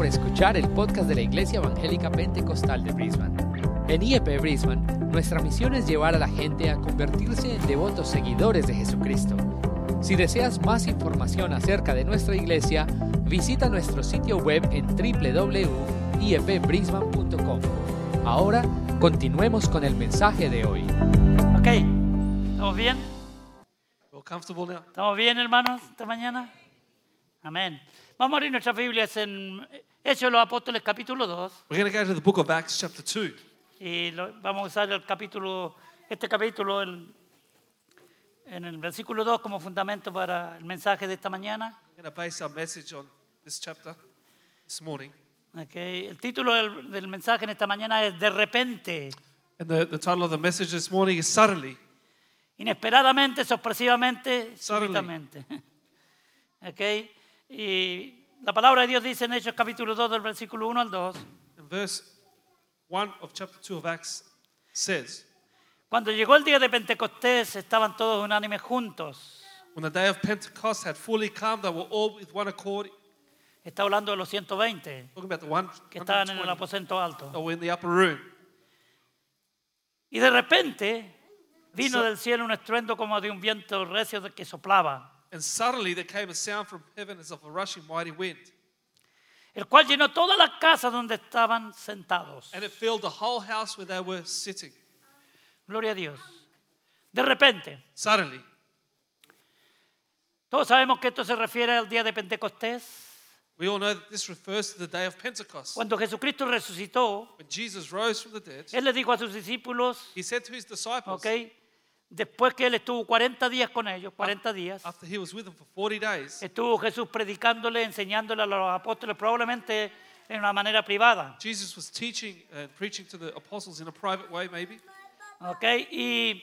[0.00, 3.36] por escuchar el podcast de la Iglesia Evangélica Pentecostal de Brisbane.
[3.86, 4.80] En IEP Brisbane,
[5.12, 9.36] nuestra misión es llevar a la gente a convertirse en devotos seguidores de Jesucristo.
[10.00, 12.86] Si deseas más información acerca de nuestra iglesia,
[13.24, 17.60] visita nuestro sitio web en www.iepbrisbane.com.
[18.24, 18.64] Ahora,
[19.00, 20.80] continuemos con el mensaje de hoy.
[21.58, 21.66] Ok,
[22.52, 22.96] ¿estamos bien?
[24.86, 26.50] ¿Estamos bien, hermanos, esta mañana?
[27.42, 27.82] Amén.
[28.16, 29.60] Vamos a abrir nuestras Biblias en
[30.02, 31.52] Hechos de los Apóstoles, capítulo 2.
[31.70, 33.34] We're going to go to the book of Acts, chapter 2.
[33.80, 35.74] Y lo- vamos a usar el capítulo,
[36.08, 37.14] este capítulo en,
[38.46, 41.78] en el versículo 2 como fundamento para el mensaje de esta mañana.
[41.96, 43.06] We're going to base our message on
[43.44, 43.94] this chapter
[44.66, 45.10] this morning.
[45.54, 49.10] Ok, El título del, del mensaje en esta mañana es De repente,
[49.58, 51.76] And the, the title of the message this morning is Suddenly.
[52.56, 54.86] inesperadamente, sorpresivamente, Suddenly.
[54.88, 55.44] súbitamente.
[56.62, 56.80] Ok,
[57.48, 61.16] Y la palabra de Dios dice en Hechos capítulo 2 del versículo 1 al 2.
[61.58, 62.02] And verse
[62.88, 64.24] 1 of chapter 2 of Acts
[64.72, 65.26] says,
[65.88, 69.42] Cuando llegó el día de Pentecostés, estaban todos unánimes juntos.
[69.74, 72.88] When the day of Pentecost had fully come, they were all with one accord.
[73.64, 76.98] Está hablando de los 120 Talking about the one, que estaban en el 120 aposento
[77.00, 77.30] alto.
[77.30, 78.18] that were in the upper room.
[80.10, 81.14] Y de repente
[81.74, 85.94] vino So- del cielo un estruendo como de un viento recio que soplaba, And suddenly
[85.94, 88.38] there came a sound from heaven as of a rushing mighty wind.
[89.54, 92.50] el cual llenó toda la casa donde estaban sentados.
[92.52, 94.72] And it filled the whole house where they were sitting.
[95.68, 96.18] Gloria a Dios.
[97.12, 98.40] De repente, Suddenly.
[100.48, 102.82] todos sabemos que esto se refiere al día de Pentecostés,
[103.58, 105.74] We all know that this refers to the day of Pentecost.
[105.74, 107.28] cuando Jesucristo resucitó.
[107.36, 110.52] When Jesus rose from the dead, Él le dijo a sus discípulos, he said to
[110.54, 111.50] his disciples, ¿ok?
[112.10, 115.54] Después que él estuvo 40 días con ellos, 40 días, after he was with them
[115.54, 119.92] for 40 days, estuvo Jesús predicándole, enseñándole a los apóstoles, probablemente
[120.28, 121.36] en una manera privada.
[121.40, 124.80] Jesus was teaching and preaching to the apostles in a private way, maybe.
[125.40, 125.62] ¿ok?
[125.92, 126.42] Y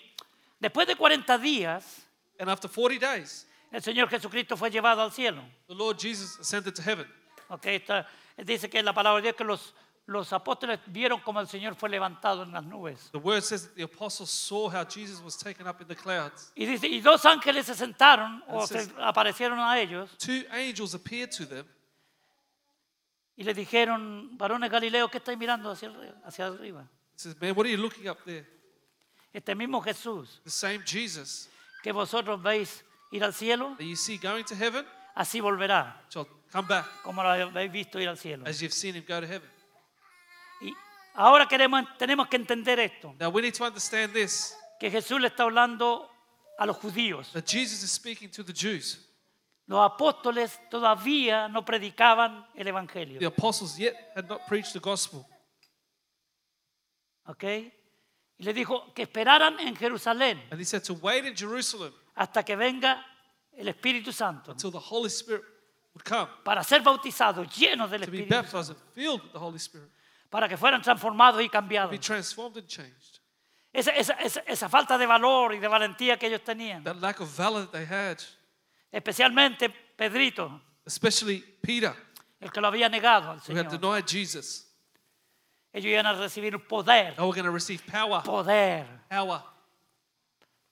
[0.59, 2.03] después de 40 días,
[2.39, 5.43] And after 40 days, el Señor Jesucristo fue llevado al cielo.
[5.67, 7.07] the Lord Jesus ascended to heaven.
[7.49, 7.65] ¿ok?
[7.65, 8.07] Está-
[8.37, 9.73] dice que la palabra de Dios que los,
[10.07, 13.09] los apóstoles vieron como el Señor fue levantado en las nubes.
[13.11, 16.51] The word says that the apostles saw how Jesus was taken up in the clouds.
[16.55, 20.43] Y dice, y dos ángeles se sentaron o It says- se aparecieron a ellos Two
[20.51, 21.65] angels appeared to them
[23.35, 26.81] y le dijeron, varones Galileos, ¿qué estáis mirando hacia, arri- hacia arriba?
[27.13, 28.45] It says, Man, what are you looking up there?
[29.33, 31.49] Este mismo Jesús The same Jesus
[31.83, 34.85] que vosotros veis ir al cielo, that you see going to heaven
[35.15, 38.45] así volverá, shall come back como lo habéis visto ir al cielo.
[38.47, 39.47] as you've seen him go to heaven.
[41.19, 45.27] Ahora queremos, tenemos que entender esto, Now, we need to understand this que Jesús le
[45.27, 46.07] está hablando
[46.59, 47.31] a los judíos.
[47.33, 49.03] that Jesus is speaking to the Jews.
[49.65, 53.19] Los apóstoles todavía no predicaban el Evangelio.
[53.19, 55.25] The apostles yet had not preached the gospel.
[57.25, 57.43] ¿Ok?
[57.43, 62.43] Y le dijo que esperaran en Jerusalén And he said to wait in Jerusalem hasta
[62.43, 63.03] que venga
[63.53, 65.43] el Espíritu Santo until the Holy Spirit
[65.95, 69.31] would come para ser bautizados, llenos del to be Espíritu Santo, baptized and filled with
[69.33, 69.89] the Holy Spirit,
[70.29, 71.99] para que fueran transformados y be cambiados.
[71.99, 73.19] transformed and changed.
[73.73, 77.19] Esa, esa- esa- esa falta de valor y de valentía que ellos tenían, That lack
[77.21, 78.17] of valor that they had,
[78.91, 81.93] especialmente Pedrito, especially Peter,
[82.39, 83.79] el que lo había negado al who had Señor.
[83.79, 84.63] denied Jesus.
[85.73, 89.43] Ellos iban a recibir poder, They were going to receive power, poder power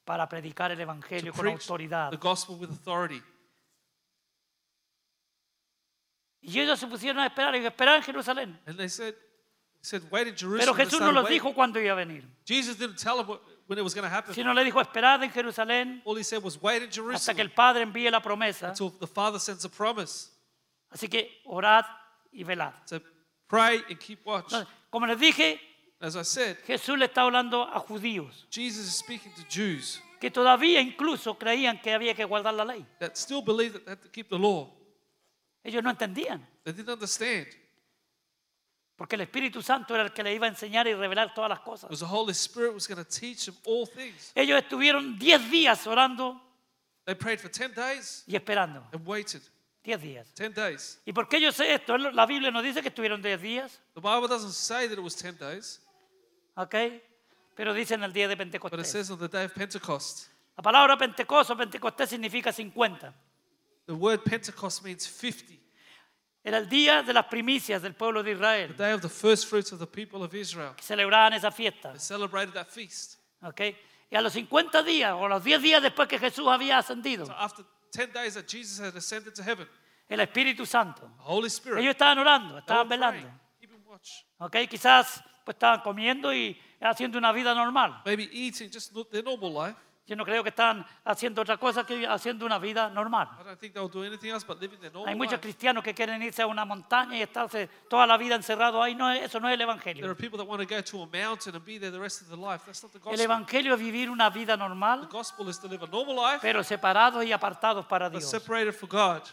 [0.03, 2.09] para predicar el to Evangelio con preach autoridad.
[2.11, 3.22] the gospel with authority.
[6.41, 8.59] Y ellos se pusieron a esperar y esperaban en Jerusalén.
[8.67, 9.16] And they said,
[9.85, 10.75] said, wait in Pero Jerusalem.
[10.78, 11.40] They Jesús no waiting.
[11.40, 14.09] dijo cuándo iba a venir, Jesus didn't tell them what, when it was going to
[14.09, 14.34] happen.
[14.34, 17.40] sino le dijo esperad en Jerusalén All he said was wait in hasta que Jerusalem
[17.40, 18.69] el Padre envíe la promesa.
[18.69, 20.29] until the Father sends a promise.
[20.91, 21.85] Así que orad
[22.31, 22.73] y velad.
[22.85, 23.00] So
[23.47, 24.46] pray and keep watch.
[24.51, 25.59] Entonces, como les dije,
[26.02, 30.29] As I said, Jesús le está hablando a judíos Jesus is speaking to Jews que
[30.29, 32.85] todavía incluso creían que había que guardar la ley.
[33.00, 34.72] that still believe that they have to keep the law.
[35.63, 37.47] Ellos no entendían, They didn't understand
[38.96, 41.59] porque el Espíritu Santo era el que le iba a enseñar y revelar todas las
[41.59, 41.90] cosas.
[41.90, 44.32] because the Holy Spirit was going to teach them all things.
[44.36, 46.42] Ellos estuvieron 10 días orando
[47.06, 48.84] They prayed for 10 days y esperando.
[48.94, 49.42] and waited
[49.84, 50.34] 10 días.
[50.36, 51.00] 10 days.
[51.06, 51.97] ¿Y por qué yo sé esto?
[51.97, 55.16] La Biblia nos dice que estuvieron 10 días, The Bible doesn't say that it was
[55.16, 55.82] 10 days,
[56.56, 56.76] ¿ok?
[57.56, 58.88] Pero dice en el día de but it Pentecostés.
[58.92, 60.30] says on the day of Pentecost.
[60.58, 63.14] La palabra Pentecostés Pentecostés significa 50.
[63.86, 65.53] The word Pentecost means 50.
[66.47, 68.76] Era el día de las primicias del pueblo de The Israel.
[68.78, 70.76] day of the first fruits of the people of Israel.
[70.76, 71.90] que Celebraban esa fiesta.
[71.92, 73.16] They celebrated that feast.
[73.42, 73.62] ¿ok?
[74.12, 77.34] Y a los 50 días o los 10 días después que Jesús había ascendido, So
[77.34, 79.68] after 10 days that Jesus had ascended to heaven,
[80.08, 81.02] el Espíritu Santo.
[81.18, 81.80] The Holy Spirit.
[81.80, 83.28] Ellos estaban orando, estaban velando.
[83.88, 84.09] watch.
[84.38, 84.56] ¿Ok?
[84.70, 88.02] Quizás pues estaban comiendo y haciendo una vida normal.
[88.06, 89.80] Maybe eating just their normal life.
[90.07, 93.28] Yo no creo que estaban haciendo otra cosa que haciendo una vida normal.
[93.40, 95.96] I don't think they'll do anything else but living their normal Hay muchos cristianos que
[95.96, 98.93] quieren irse a una montaña y estarse toda la vida encerrado ahí.
[98.93, 100.05] No, eso no es el There Evangelio.
[100.05, 102.28] are people that want to go to a mountain and be there the rest of
[102.28, 102.63] their life.
[102.67, 103.19] That's not the El.
[103.19, 106.63] Evangelio es vivir una vida The normal, gospel is to live a normal life, pero
[106.63, 108.29] separados y apartados para Dios.
[108.29, 109.23] separated for God.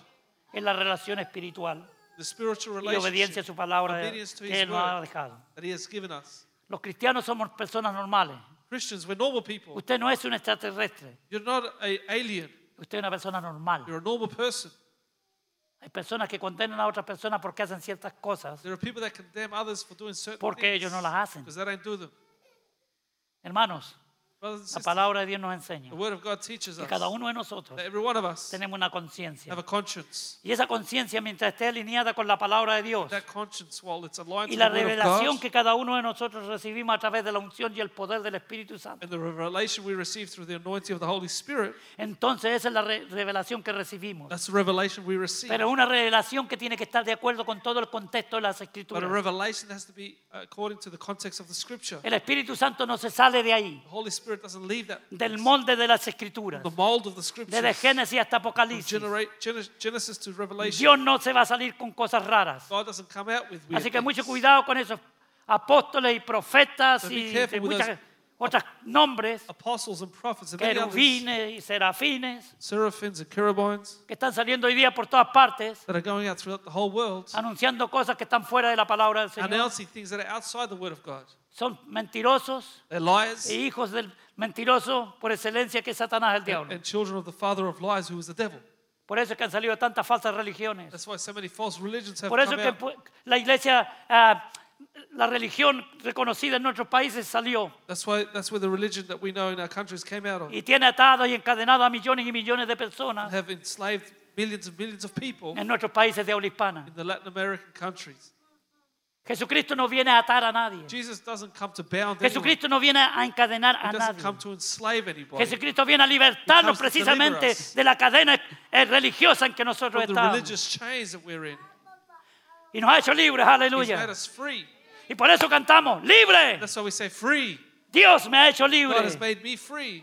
[0.54, 1.86] En la relación espiritual
[2.16, 5.38] The spiritual y obediencia a su palabra que Él nos ha dejado.
[6.68, 8.36] Los cristianos somos personas normales.
[8.72, 9.74] Christians, we're normal people.
[9.76, 11.18] Usted no es un extraterrestre.
[11.28, 12.50] You're not an alien.
[12.78, 13.84] Usted es una persona normal.
[13.86, 14.70] You're a normal person.
[15.82, 19.12] Hay personas que condenan a otras personas porque hacen ciertas cosas, There are people that
[19.12, 21.42] condemn others for doing certain porque things ellos no las hacen.
[21.42, 22.10] because they don't do them.
[23.42, 23.94] Hermanos,
[24.42, 27.28] la palabra de Dios nos enseña the word of God teaches que us cada uno
[27.28, 29.52] de nosotros that every one of us tenemos una conciencia.
[29.52, 30.38] have a conscience.
[30.42, 34.18] Y esa conciencia, mientras esté alineada con la palabra de Dios That conscience, while it's
[34.18, 36.96] aligned y to la the word of revelación God, que cada uno de nosotros recibimos
[36.96, 39.94] a través de la unción y el poder del Espíritu Santo, and the revelation we
[39.94, 43.70] receive through the anointing of the Holy Spirit, entonces esa es la re- revelación que
[43.72, 44.28] recibimos.
[44.28, 45.48] that's the revelation we receive.
[45.52, 48.56] Pero una revelación que tiene que estar de acuerdo con todo el contexto de las
[48.58, 49.08] But a Escrituras.
[49.08, 52.00] revelation has to be according to the context of the scripture.
[52.02, 55.38] El Espíritu Santo no se sale de ahí, The Holy Spirit doesn't leave that del
[55.38, 57.60] molde de las Escrituras, the mold of the scriptures.
[57.62, 59.00] desde Génesis hasta Apocalipsis.
[59.00, 62.68] genera- Genes- Genesis to Revelation, Dios no se va a salir con cosas raras.
[62.68, 64.98] God doesn't come out with weird Así que mucho cuidado con esos
[65.46, 67.98] apóstoles y profetas So y those-
[68.38, 72.54] otros nombres, Apostles and prophets and many others, querubines y serafines,
[74.06, 76.90] que están saliendo hoy día por todas partes, that are going out throughout the whole
[76.90, 79.48] world, anunciando cosas que están fuera de la palabra del Señor.
[81.52, 86.72] Son mentirosos They're liars e hijos del mentiroso por excelencia que es Satanás el diablo.
[86.74, 88.58] and children of the father of lies, who is the devil.
[89.06, 90.90] Por eso es que han salido tantas falsas religiones.
[90.90, 92.78] That's why so many false religions have Por eso come que out.
[92.78, 92.92] pu-
[93.26, 94.50] la iglesia, ah,
[95.12, 99.30] la religión reconocida en nuestros países salió That's why that's where the religion that we
[99.32, 100.50] know in our countries came out of.
[100.52, 104.78] y tiene atado y encadenado a millones y millones de personas Have enslaved millions and
[104.78, 106.84] millions of people en nuestros países de habla hispana.
[106.88, 108.32] in the Latin American countries.
[109.24, 110.84] Jesucristo no viene a atar a nadie.
[110.88, 112.18] Jesus doesn't come to bound.
[112.20, 114.22] Jesucristo no viene a encadenar a doesn't nadie.
[114.22, 115.44] come to enslave anybody.
[115.44, 117.74] Jesucristo viene a libertarnos He comes to precisamente us.
[117.74, 118.34] de la cadena
[118.72, 120.32] eh, religiosa en que nosotros From the estamos.
[120.34, 121.58] religious chains that we're in.
[122.74, 123.96] Y nos ha hecho libres, He's aleluya.
[123.96, 124.66] made us free.
[125.08, 126.58] Y por eso cantamos, libre.
[126.58, 127.60] That's why we say free.
[127.92, 129.04] Dios me ha hecho God libre.
[129.04, 130.02] has made me free.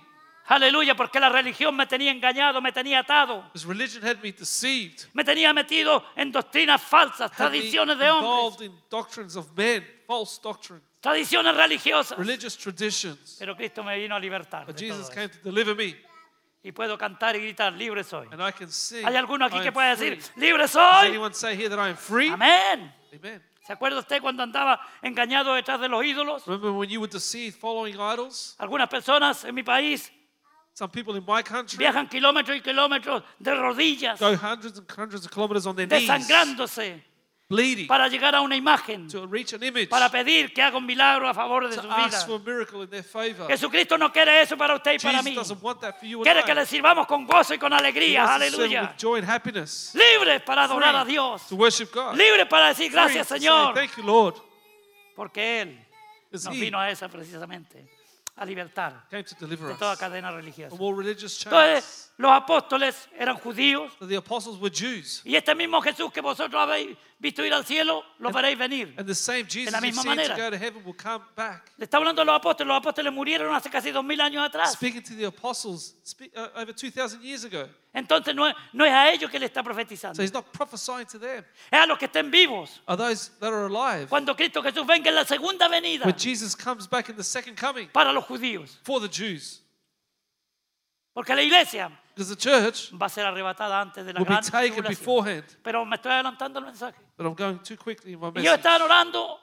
[0.50, 5.08] Aleluya, porque la religión me tenía engañado, me tenía atado, religion had me deceived.
[5.14, 10.40] me tenía metido en doctrinas falsas, Had tradiciones de hombres, in doctrines of men, false
[10.42, 12.18] doctrine, tradiciones religiosas.
[12.18, 13.36] religious traditions.
[13.38, 14.66] Pero Cristo me vino a libertar.
[14.66, 15.96] But Jesus came to deliver me.
[16.64, 18.28] Y puedo cantar y gritar, libre soy.
[18.32, 19.06] And I can sing.
[19.06, 21.16] ¿Hay alguno aquí I que pueda decir, libre soy?
[22.32, 22.94] Amén.
[23.14, 23.50] Amen.
[23.66, 26.48] ¿Se acuerda usted cuando andaba engañado detrás de los ídolos?
[26.48, 28.56] When you were deceived idols?
[28.58, 30.12] Algunas personas en mi país
[30.80, 35.26] Some people in my country viajan kilómetros y kilómetros de rodillas, go hundreds and hundreds
[35.26, 37.04] of kilometers on their knees, desangrándose
[37.50, 40.86] bleeding, para llegar a una imagen, to reach an image, para pedir que haga un
[40.86, 42.26] milagro a favor de to sus ask vidas.
[42.26, 43.46] for a miracle in their favor.
[43.50, 45.36] Jesucristo no quiere eso para usted y para Jesus mí.
[45.36, 46.56] doesn't want that for you and Quiere que I.
[46.56, 48.24] le sirvamos con gozo y con He alegría.
[48.24, 48.82] wants to serve Aleluya.
[48.84, 51.02] with joy and happiness Libres para adorar Free.
[51.02, 51.46] a Dios.
[51.50, 52.16] to worship God.
[52.16, 53.74] Libres para decir gracias, Free to say, Señor.
[53.74, 54.36] Thank you, Lord.
[55.14, 55.78] Porque Él
[56.32, 57.86] Because nos He vino a esa precisamente,
[58.40, 59.06] a libertar
[59.70, 60.76] de toda cadena religiosa.
[61.50, 65.22] Entonces, los apóstoles eran judíos the apostles were Jews.
[65.24, 68.94] y este mismo Jesús que vosotros habéis visto ir al cielo, lo veréis venir.
[68.98, 70.36] And the same Jesus la you've misma seen to manera.
[70.36, 71.72] go to heaven will come back.
[71.78, 74.74] Le está hablando a los apóstoles, los apóstoles murieron hace casi dos mil años atrás.
[74.74, 77.68] Speaking to the apostles spe- uh, over 2,000 years ago.
[77.94, 81.06] Entonces no es, no es a ellos que le está profetizando, So he's not prophesying
[81.08, 81.44] to them.
[81.72, 82.82] es a los que estén vivos.
[82.86, 84.08] Are those that are alive?
[84.10, 87.56] Cuando Cristo Jesús venga en la segunda venida When Jesus comes back in the second
[87.58, 88.78] coming para los judíos.
[88.84, 89.62] for the Jews.
[91.20, 94.42] Porque la iglesia the church va a ser arrebatada antes de la will be gran
[94.44, 94.88] taken tribulación.
[94.88, 95.44] beforehand.
[95.62, 96.96] Pero me estoy adelantando el mensaje.
[97.18, 98.46] But I'm going too quickly in my Y message.
[98.48, 99.38] ellos estaban orando,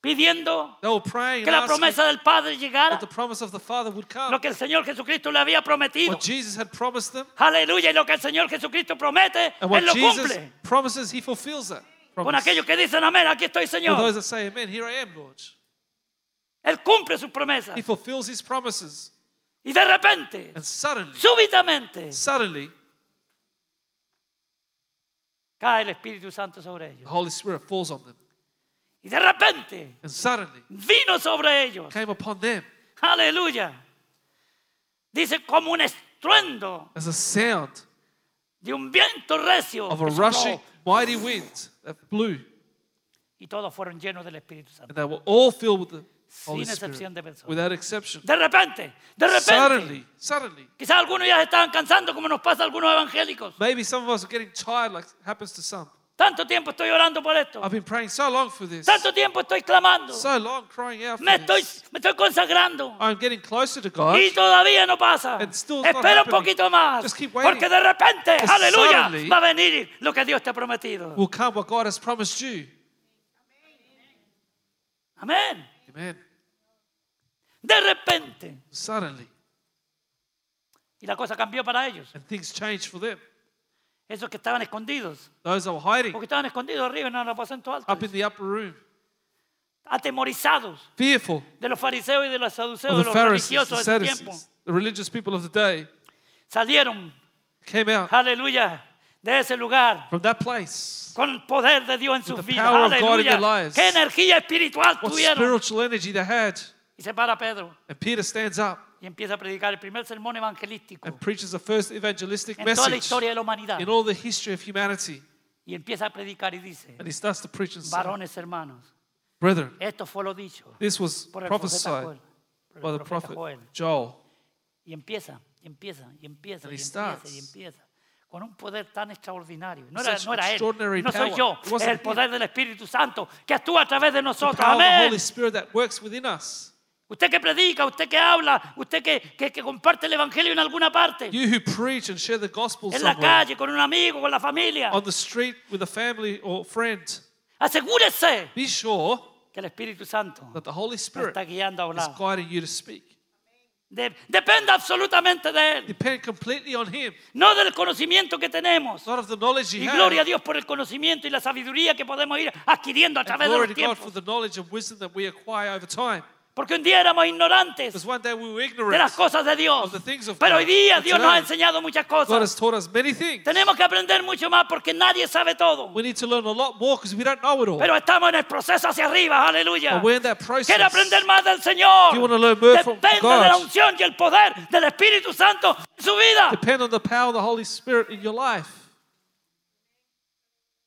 [0.00, 3.42] pidiendo They were praying que and la asking promesa del Padre llegara, that the promise
[3.42, 4.30] of the Father would come.
[4.30, 6.12] lo que el Señor Jesucristo le había prometido.
[6.12, 7.26] What Jesus had promised them.
[7.36, 10.52] Aleluya, y lo que el Señor Jesucristo promete, And what Él lo Jesus cumple.
[10.62, 11.82] promises, He fulfills that.
[12.14, 12.38] Con promise.
[12.50, 14.14] aquellos que dicen amén, aquí estoy For Señor.
[14.14, 15.36] that say amen, here I am, Lord.
[16.62, 17.76] Él cumple sus promesas.
[17.76, 19.10] He fulfills His promises.
[19.64, 22.70] Y de repente, And suddenly, súbitamente, suddenly,
[25.58, 27.10] cae el Espíritu Santo sobre the ellos.
[27.10, 28.14] Holy Spirit falls on them.
[29.02, 31.92] Y de repente, And suddenly, vino sobre ellos.
[31.92, 32.62] came upon them
[33.00, 33.72] Aleluya.
[35.12, 37.70] Dice como un estruendo as a sound
[38.60, 41.50] de un viento recio of a rushing mighty wind
[41.84, 42.38] that blew,
[43.38, 44.90] y todos fueron llenos del Espíritu Santo.
[44.90, 46.04] and they were all filled with the
[46.46, 47.48] Holy Sin excepción de Spirit, personas.
[47.48, 48.22] without exception.
[48.24, 49.42] De repente, de repente.
[49.54, 53.54] Suddenly, suddenly, Quizás algunos ya se estaban cansando como nos pasa a algunos evangélicos.
[53.58, 55.88] maybe some of us are getting tired, like happens to some.
[56.16, 57.60] Tanto tiempo estoy orando por esto.
[57.60, 60.12] I've been praying so long for this, Tanto tiempo estoy clamando.
[60.12, 61.82] so long crying out for Me estoy, this.
[61.92, 62.94] me estoy consagrando.
[63.00, 64.16] I'm getting closer to God.
[64.16, 65.38] Y todavía no pasa.
[65.40, 67.02] And still it's not Espera un poquito más.
[67.02, 67.50] Just keep waiting.
[67.52, 71.14] Porque de repente, Because aleluya, suddenly- va a venir lo que Dios te ha prometido.
[71.16, 72.68] Will come what God has promised you.
[75.16, 75.66] Amén.
[75.94, 76.18] Amen.
[77.62, 78.58] De repente.
[78.70, 79.28] Suddenly,
[81.00, 82.10] Y la cosa cambió para ellos.
[82.14, 83.18] and things changed for them.
[84.08, 85.30] Esos que estaban escondidos.
[85.42, 87.90] Those that were hiding Porque estaban escondidos arriba en el aposento alto.
[87.90, 88.74] up in the upper room,
[89.86, 94.16] Atemorizados fearful de los fariseos y de los saduceos, de los religiosos the de ese
[94.24, 94.36] tiempo.
[94.64, 95.88] The religious people of the day,
[96.48, 97.12] Salieron,
[97.66, 98.82] came out aleluya,
[99.24, 100.06] de ese lugar.
[100.10, 101.12] from that place.
[101.14, 102.66] con el poder de Dios en sus vidas.
[102.66, 103.70] Aleluya.
[103.72, 105.36] Qué energía espiritual What tuvieron.
[105.36, 106.54] spiritual energy they had.
[106.96, 110.36] Y se para Pedro And Peter stands up y empieza a predicar el primer sermón
[110.36, 113.80] evangelístico and preaches the first evangelistic en toda la historia de la humanidad.
[113.80, 115.22] in all the history of humanity.
[115.66, 118.94] Y empieza a predicar y dice, And he starts to preach and varones hermanos,
[119.40, 122.04] Brethren, esto fue lo dicho this was por el prophesied Joel.
[122.04, 123.60] por el by the prophet Joel.
[123.76, 124.12] Joel.
[124.84, 127.32] Y empieza, y empieza, y empieza, And y he empieza, starts.
[127.34, 127.83] y empieza.
[128.34, 129.86] Con un poder tan extraordinario.
[129.92, 130.60] No era, no era él,
[131.04, 134.58] no soy yo, es el poder del Espíritu Santo que actúa a través de nosotros.
[134.58, 135.06] Amén.
[135.06, 136.74] Holy Spirit that works within us.
[137.06, 140.90] Usted que predica, usted que habla, usted que, que- que comparte el Evangelio en alguna
[140.90, 144.32] parte, You who preach and share the gospel en la calle, con un amigo, con
[144.32, 147.06] la familia, on the street with a family or friend,
[147.60, 149.16] asegúrese be sure
[149.52, 152.18] que el Espíritu Santo that the Holy Spirit está guiando a is hablar.
[152.18, 153.13] guiding you to speak.
[153.94, 159.06] De- dependa absolutamente de Él, Depend completely on Him, no del conocimiento que tenemos.
[159.06, 161.94] not of the knowledge you Y gloria a Dios por el conocimiento y la sabiduría
[161.94, 163.98] que podemos ir adquiriendo a And través de los tiempos.
[166.54, 169.86] Porque un día éramos ignorantes Because one day we were de las cosas de Dios.
[169.86, 172.42] of the things of Pero hoy día Dios nos ha enseñado muchas God cosas.
[172.42, 173.42] has taught us many things.
[173.42, 175.86] Tenemos que aprender mucho más porque nadie sabe todo.
[175.92, 177.78] We need to learn a lot more because we don't know it all.
[177.78, 179.94] Pero estamos en el proceso hacia arriba, aleluya.
[179.96, 180.66] But we're in that process.
[180.68, 182.14] Quiere aprender más del Señor.
[182.14, 183.42] You wanna learn more from Depende God.
[183.42, 186.50] de la unción y el poder del Espíritu Santo en su vida.
[186.52, 188.68] Depend on the power of the Holy Spirit in your life.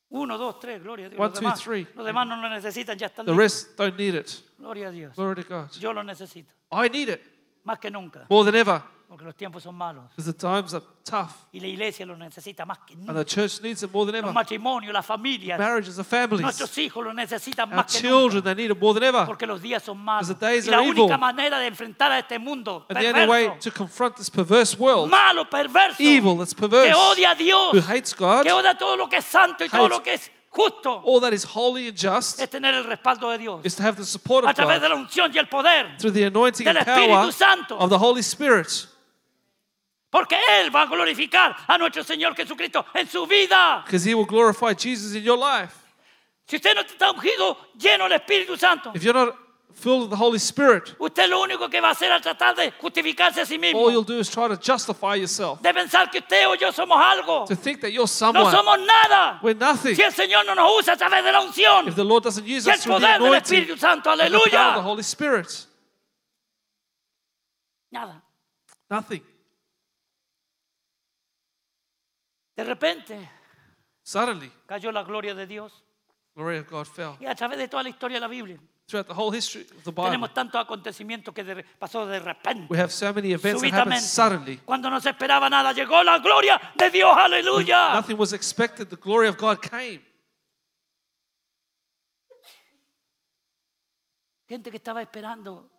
[0.10, 1.20] Uno, dos, tres, gloria a Dios.
[1.20, 1.88] One, los, two, demás, three.
[1.96, 3.38] los demás no lo necesitan, ya están The listos.
[3.68, 4.30] rest don't need it.
[4.58, 5.16] Gloria a Dios.
[5.16, 5.70] Glory to God.
[5.80, 7.22] Yo lo necesito, I need it
[7.64, 10.04] más que nunca, more than ever porque los tiempos son malos.
[10.16, 13.62] because the times are tough Y la iglesia lo necesita más que and the church
[13.62, 14.34] needs it more than Los ever.
[14.34, 18.54] matrimonios, las familias, Marriages, the families, nuestros hijos lo necesitan our más que children, nunca.
[18.54, 19.26] they need it more than ever.
[19.26, 20.28] Porque los días son malos.
[20.28, 21.18] Because the days Y la are única evil.
[21.20, 25.10] manera de enfrentar a este mundo And the only way to confront this perverse world,
[25.10, 28.98] malo, perverso, evil that's que perverse, odia a Dios, who hates God, que odia todo
[28.98, 31.98] lo que es santo y todo lo que es justo, all that is holy and
[31.98, 34.82] just, es tener el respaldo de Dios is to have the support a of través
[34.82, 35.96] de God la unción y el poder.
[35.98, 37.78] through the anointing del and Espíritu power Santo.
[37.78, 38.88] of the Holy Spirit.
[40.18, 43.84] Porque Él va a glorificar a nuestro Señor Jesucristo en su vida.
[43.86, 45.76] Because He will glorify Jesus in your life.
[46.48, 49.36] Si usted no está ungido, lleno del Espíritu Santo, If you're not
[49.76, 52.72] filled with the Holy Spirit, usted lo único que va a hacer es tratar de
[52.82, 53.80] justificarse a sí mismo.
[53.80, 56.98] all you'll do is try to justify yourself, De pensar que usted o yo somos
[57.00, 57.46] algo.
[57.46, 58.52] to think that you're No someone.
[58.52, 59.40] somos nada.
[59.44, 59.96] We're nothing.
[59.96, 62.48] Si el Señor no nos usa a través de la unción If the Lord doesn't
[62.48, 64.50] use y el us through the poder del anointing Espíritu Santo, and the power of
[64.52, 64.82] the aleluya.
[64.84, 65.68] Holy Spirit,
[67.92, 68.24] Nada.
[68.90, 69.22] nothing.
[72.58, 73.30] De repente
[74.04, 75.84] Suddenly, cayó la gloria de Dios.
[76.36, 77.16] glory of God fell.
[77.20, 79.84] Y a través de toda la historia de la Biblia Throughout the whole history of
[79.84, 82.68] the Bible, tenemos tantos acontecimientos que de- pasó de repente.
[82.70, 84.58] we have so many events that happen súbitamente, suddenly.
[84.66, 87.94] cuando no se esperaba nada, llegó la gloria de Dios, aleluya.
[87.94, 88.88] Nothing was expected.
[88.88, 90.02] The glory of God came.
[94.48, 95.70] Gente que estaba esperando.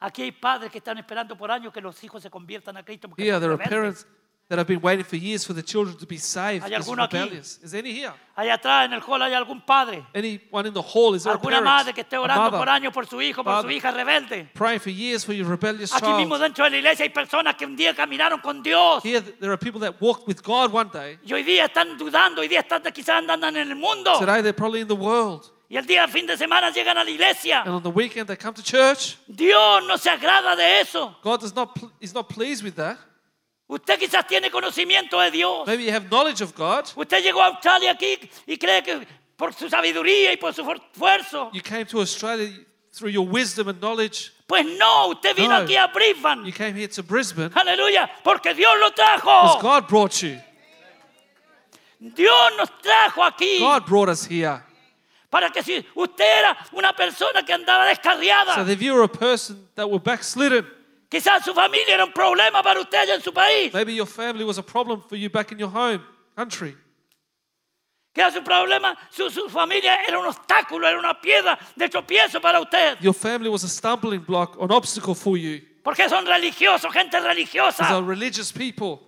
[0.00, 3.08] Aquí hay padres que están esperando por años que los hijos se conviertan a Cristo.
[3.08, 4.06] porque son there are parents
[4.48, 6.62] that have been waiting for years for the children to be saved.
[6.62, 7.14] ¿Hay because alguno aquí?
[7.18, 7.58] rebellious.
[7.64, 8.12] Is any here?
[8.36, 11.14] Allá atrás en el hall hay algún padre, Anyone in the hall?
[11.14, 11.64] Is there a alguna parent?
[11.64, 13.72] madre que esté a orando mother por años por su hijo, por su Father.
[13.72, 14.48] hija rebelde.
[14.54, 16.42] praying for years for your rebellious Aquí mismo child?
[16.42, 19.58] dentro de la iglesia hay personas que un día caminaron con Dios Here, there are
[19.58, 21.18] people that walked with God one day.
[21.24, 24.52] y hoy día están dudando, hoy día están quizás andan en el mundo Today, they're
[24.52, 25.50] probably in the world.
[25.68, 27.62] y el día fin de semana llegan a la iglesia.
[27.62, 29.16] And on the weekend, they come to church.
[29.26, 31.16] Dios no se agrada de eso.
[31.24, 32.96] God does not, pl- is not pleased with that.
[33.68, 35.66] Usted quizás tiene conocimiento de Dios.
[35.66, 36.84] Maybe you have knowledge of God.
[36.94, 39.06] Usted llegó a Australia aquí y cree que
[39.36, 41.50] por su sabiduría y por su esfuerzo.
[41.52, 42.48] You came to Australia
[42.96, 44.32] through your wisdom and knowledge.
[44.46, 45.64] Pues no, usted vino No.
[45.64, 46.46] aquí a Brisbane.
[46.46, 49.60] You came here to Brisbane Aleluya, porque Dios lo because trajo.
[49.60, 50.38] God brought you.
[51.98, 54.62] Dios nos trajo aquí God brought us here.
[55.30, 59.08] para que si usted era una persona que andaba descarriada, So if you were a
[59.08, 60.64] person that were backslidden,
[61.08, 64.44] quizás su familia era un problema para usted allá en su país, maybe your family
[64.44, 66.02] was a problem for you back in your home
[66.36, 66.76] country.
[68.12, 72.60] que su problema, su, su familia era un obstáculo, era una piedra de tropiezo para
[72.60, 75.60] usted, Your family was a stumbling block, an obstacle for you.
[75.82, 79.06] porque son religiosos, gente These are religious people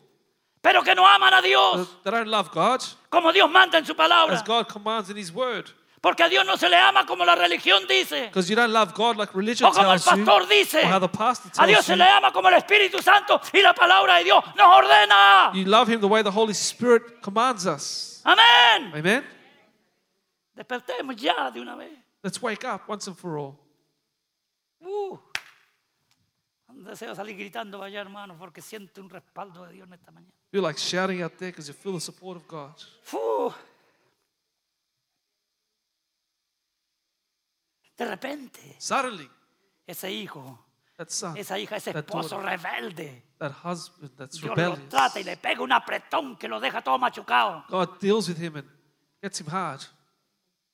[0.60, 3.94] pero que no aman a Dios that don't love God como Dios manda en su
[3.94, 5.70] palabra, as God commands in His Word.
[6.00, 8.26] Porque a Dios no se le ama como la religión dice.
[8.26, 10.92] Because you don't love God like religion O como el tells you, pastor dice, or
[10.92, 11.98] how the pastor a Dios tells se you.
[11.98, 15.52] le ama como el Espíritu Santo y la palabra de Dios nos ordena.
[15.54, 18.22] You love Him the way the Holy Spirit commands us.
[18.24, 18.92] Amén.
[18.94, 19.24] Amen?
[20.54, 21.92] Despertemos ya de una vez.
[22.22, 23.58] Let's wake up once and for all.
[24.80, 25.16] Uh,
[26.68, 30.32] deseo salir gritando allá, hermano, porque siento un respaldo de Dios en esta mañana.
[30.50, 32.74] Feel like shouting out there because you feel the support of God.
[33.12, 33.52] Uh.
[37.98, 39.28] De repente, Suddenly,
[39.86, 40.64] ese hijo,
[40.96, 44.88] that son, esa hija, ese that esposo daughter, rebelde, that husband that's Dios lo rebellious,
[44.88, 47.64] trata y le pega un apretón que lo deja todo machucado.
[47.68, 48.68] God deals with him and
[49.20, 49.80] gets him hard.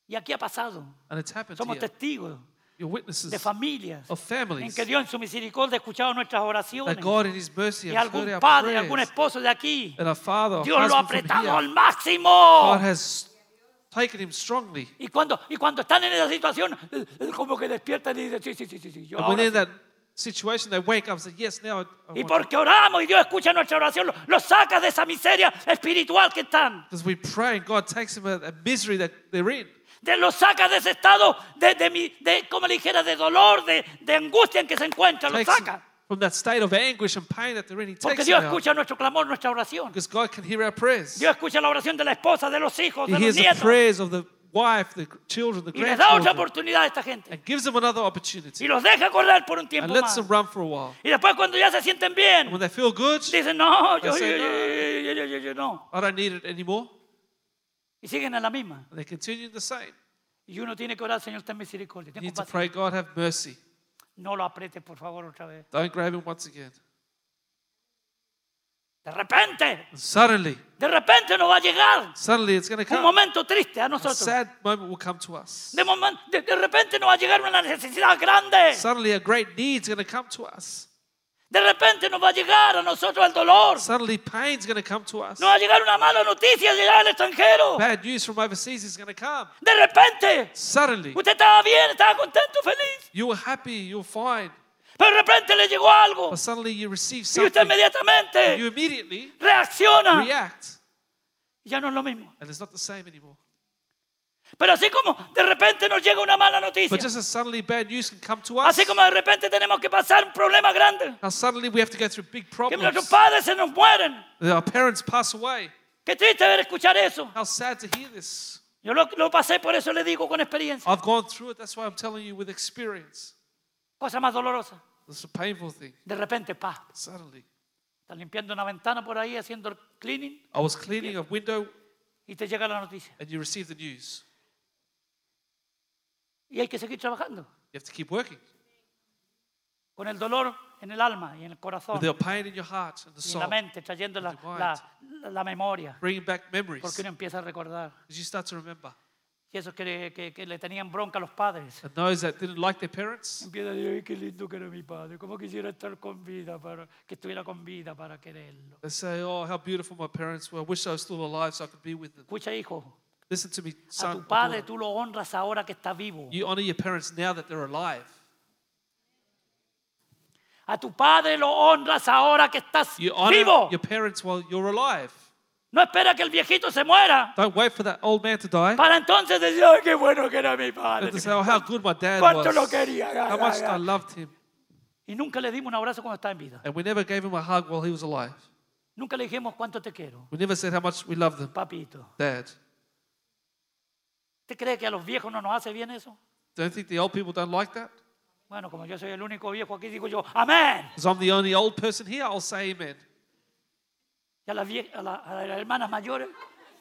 [0.07, 0.85] Y aquí ha pasado.
[1.09, 1.89] And it's happened Somos here.
[1.89, 2.39] testigos
[2.77, 7.01] de familias of en families que Dios en su misericordia ha escuchado nuestras oraciones.
[7.01, 9.11] God in His mercy Y algún padre, algún prayers.
[9.11, 12.77] esposo de aquí, Dios lo ha apretado al máximo.
[13.95, 14.89] Taken him strongly.
[14.99, 16.77] Y cuando, y cuando están en esa situación,
[17.35, 19.63] como que despiertan y dicen, sí, sí, sí, sí, sí, yo And when ahora they're
[19.63, 19.73] in sí".
[19.73, 19.81] that
[20.17, 21.87] situation, they wake up and say, Yes, now I, I
[22.19, 25.53] Y want porque oramos y Dios escucha nuestra oración, los lo saca de esa miseria
[25.67, 26.85] espiritual que están.
[26.91, 29.69] Because we pray and God takes them out of that misery that they're in.
[30.03, 33.65] De, los saca de ese estado de, de, mi- de, como le dijera, de dolor,
[33.65, 35.33] de, de angustia en que se encuentran.
[35.33, 35.83] Los Takes them saca.
[36.09, 37.89] From that state of anguish and pain that they're in.
[37.89, 38.53] He Porque Dios them out.
[38.63, 39.89] escucha nuestro clamor, nuestra oración.
[39.89, 41.19] Because God can hear our prayers.
[41.19, 43.43] Dios escucha la oración de la esposa, de los hijos, He de los hears the
[43.43, 43.61] nietos.
[43.61, 47.03] prayers of the wife, the children, the Y les da otra grandchildren, oportunidad a esta
[47.03, 47.33] gente.
[47.33, 50.15] and gives them another opportunity Y los deja correr por un and tiempo lets más.
[50.17, 50.95] them run for a while.
[51.03, 54.05] Y después cuando ya se sienten And bien, when they feel good, dicen, no, yo,
[54.05, 55.89] yo, say, yo, "No." yo, yo, yo, yo, no.
[55.93, 56.91] I don't need it anymore.
[58.03, 58.87] Y siguen en la misma.
[58.91, 59.93] And they continue the same.
[60.47, 62.13] Y uno tiene que orar, Señor, ten misericordia.
[62.15, 62.51] You need to compasión.
[62.53, 63.57] pray, God, have mercy.
[64.17, 65.67] No lo apriete, por favor, otra vez.
[65.71, 66.73] Don't grab him once again.
[69.05, 73.03] De repente, suddenly, de repente nos va a llegar suddenly it's going to un come.
[73.03, 74.17] momento triste a A nosotros.
[74.17, 75.73] sad moment will come to us.
[75.75, 75.85] De,
[76.31, 78.75] de, de repente nos va a llegar una necesidad grande.
[78.75, 80.89] Suddenly, a great need's going to come to us.
[81.51, 83.79] De repente nos va a llegar a nosotros el dolor.
[83.79, 85.39] Suddenly, pain's going to come to us.
[85.39, 87.79] Nos va a llegar una mala noticia llegar al extranjero.
[87.79, 89.49] Bad news from overseas is going to come.
[89.61, 93.11] De repente, Suddenly, usted estaba bien, estaba contento, feliz.
[93.13, 94.51] you were happy, you were fine.
[94.97, 96.31] Pero de repente le llegó algo.
[96.31, 97.63] But suddenly, you receive Y usted something.
[97.63, 100.25] inmediatamente You immediately reacciona.
[100.25, 100.67] react.
[101.65, 102.35] Ya no es lo mismo.
[102.41, 103.37] And it's not the same anymore.
[104.59, 106.89] Pero así como de repente nos llega una mala noticia.
[106.89, 109.81] But just as suddenly bad news can come to us, Así como de repente tenemos
[109.81, 111.17] que pasar un problema grande.
[111.23, 112.83] how suddenly we have to go through big Que problems.
[112.83, 114.15] nuestros padres se nos mueren.
[114.41, 115.71] that Our parents pass away.
[116.05, 117.25] Qué triste ver escuchar eso.
[117.35, 118.61] How sad to hear this.
[118.83, 120.91] Yo lo, lo pasé, por eso le digo con experiencia.
[120.93, 121.57] I've gone through it.
[121.59, 123.33] That's why I'm telling you with experience.
[123.99, 124.81] Cosa más dolorosa.
[125.09, 125.93] It's a painful thing.
[126.05, 127.43] De repente, pa, Suddenly,
[128.03, 131.67] estás limpiando una ventana por ahí, haciendo el cleaning I was cleaning a window
[132.27, 133.15] y te llega la noticia.
[133.19, 134.23] and you receive the news.
[136.55, 137.43] Y hay que seguir trabajando.
[137.73, 138.39] You have to keep working.
[139.97, 142.65] Con el dolor en el alma y en el corazón With the pain in your
[142.65, 145.99] heart and the y en la mente, trayendo la, la- la- memoria.
[146.01, 146.81] bringing back memories.
[146.81, 147.93] Porque uno empieza a recordar.
[148.09, 148.93] As you start to remember.
[149.53, 151.83] Y esos que, que- que le tenían bronca a los padres.
[151.85, 154.69] And those that didn't like their parents, Empieza a decir, "Ay, qué lindo que era
[154.69, 155.19] mi padre.
[155.19, 158.79] Cómo quisiera estar con vida para que estuviera con vida para quererlo.
[158.81, 160.63] they say, Oh, how beautiful my parents were.
[160.63, 162.23] I wish I was still alive so I could be with them.
[162.25, 162.97] Escucha, hijo,
[163.31, 166.29] Listen to me, a tu padre tú lo honras ahora que está vivo.
[166.31, 168.05] You honor your parents now that they're alive.
[170.67, 173.69] A tu padre lo honras ahora que estás You honor vivo.
[173.71, 175.11] your parents while you're alive.
[175.71, 178.77] No espera que el viejito se muera Don't wait for that old man to die.
[178.77, 181.07] para entonces decir, ay, qué bueno que era mi padre.
[181.07, 182.71] And to say, Oh, how good my dad Cuánto lo was.
[182.71, 183.13] quería.
[183.13, 183.75] ga, How ga, much ga.
[183.75, 184.29] I loved him.
[185.07, 186.61] Y nunca le dimos un abrazo cuando estaba en vida.
[186.65, 188.33] And we never gave him a hug while he was alive.
[188.97, 191.49] Nunca le dijimos cuánto te quiero, We never said how much we love them.
[191.53, 192.07] papito.
[192.17, 192.47] Dad,
[194.45, 196.17] ¿Usted cree que a los viejos no nos hace bien eso?
[196.55, 197.91] don't think the old people don't like that?
[198.49, 200.87] Bueno, como yo soy el único viejo aquí, digo yo, amén.
[200.95, 202.97] Because I'm the only old person here, I'll say amen.
[204.47, 206.29] Y a las, vie- a la- a las hermanas mayores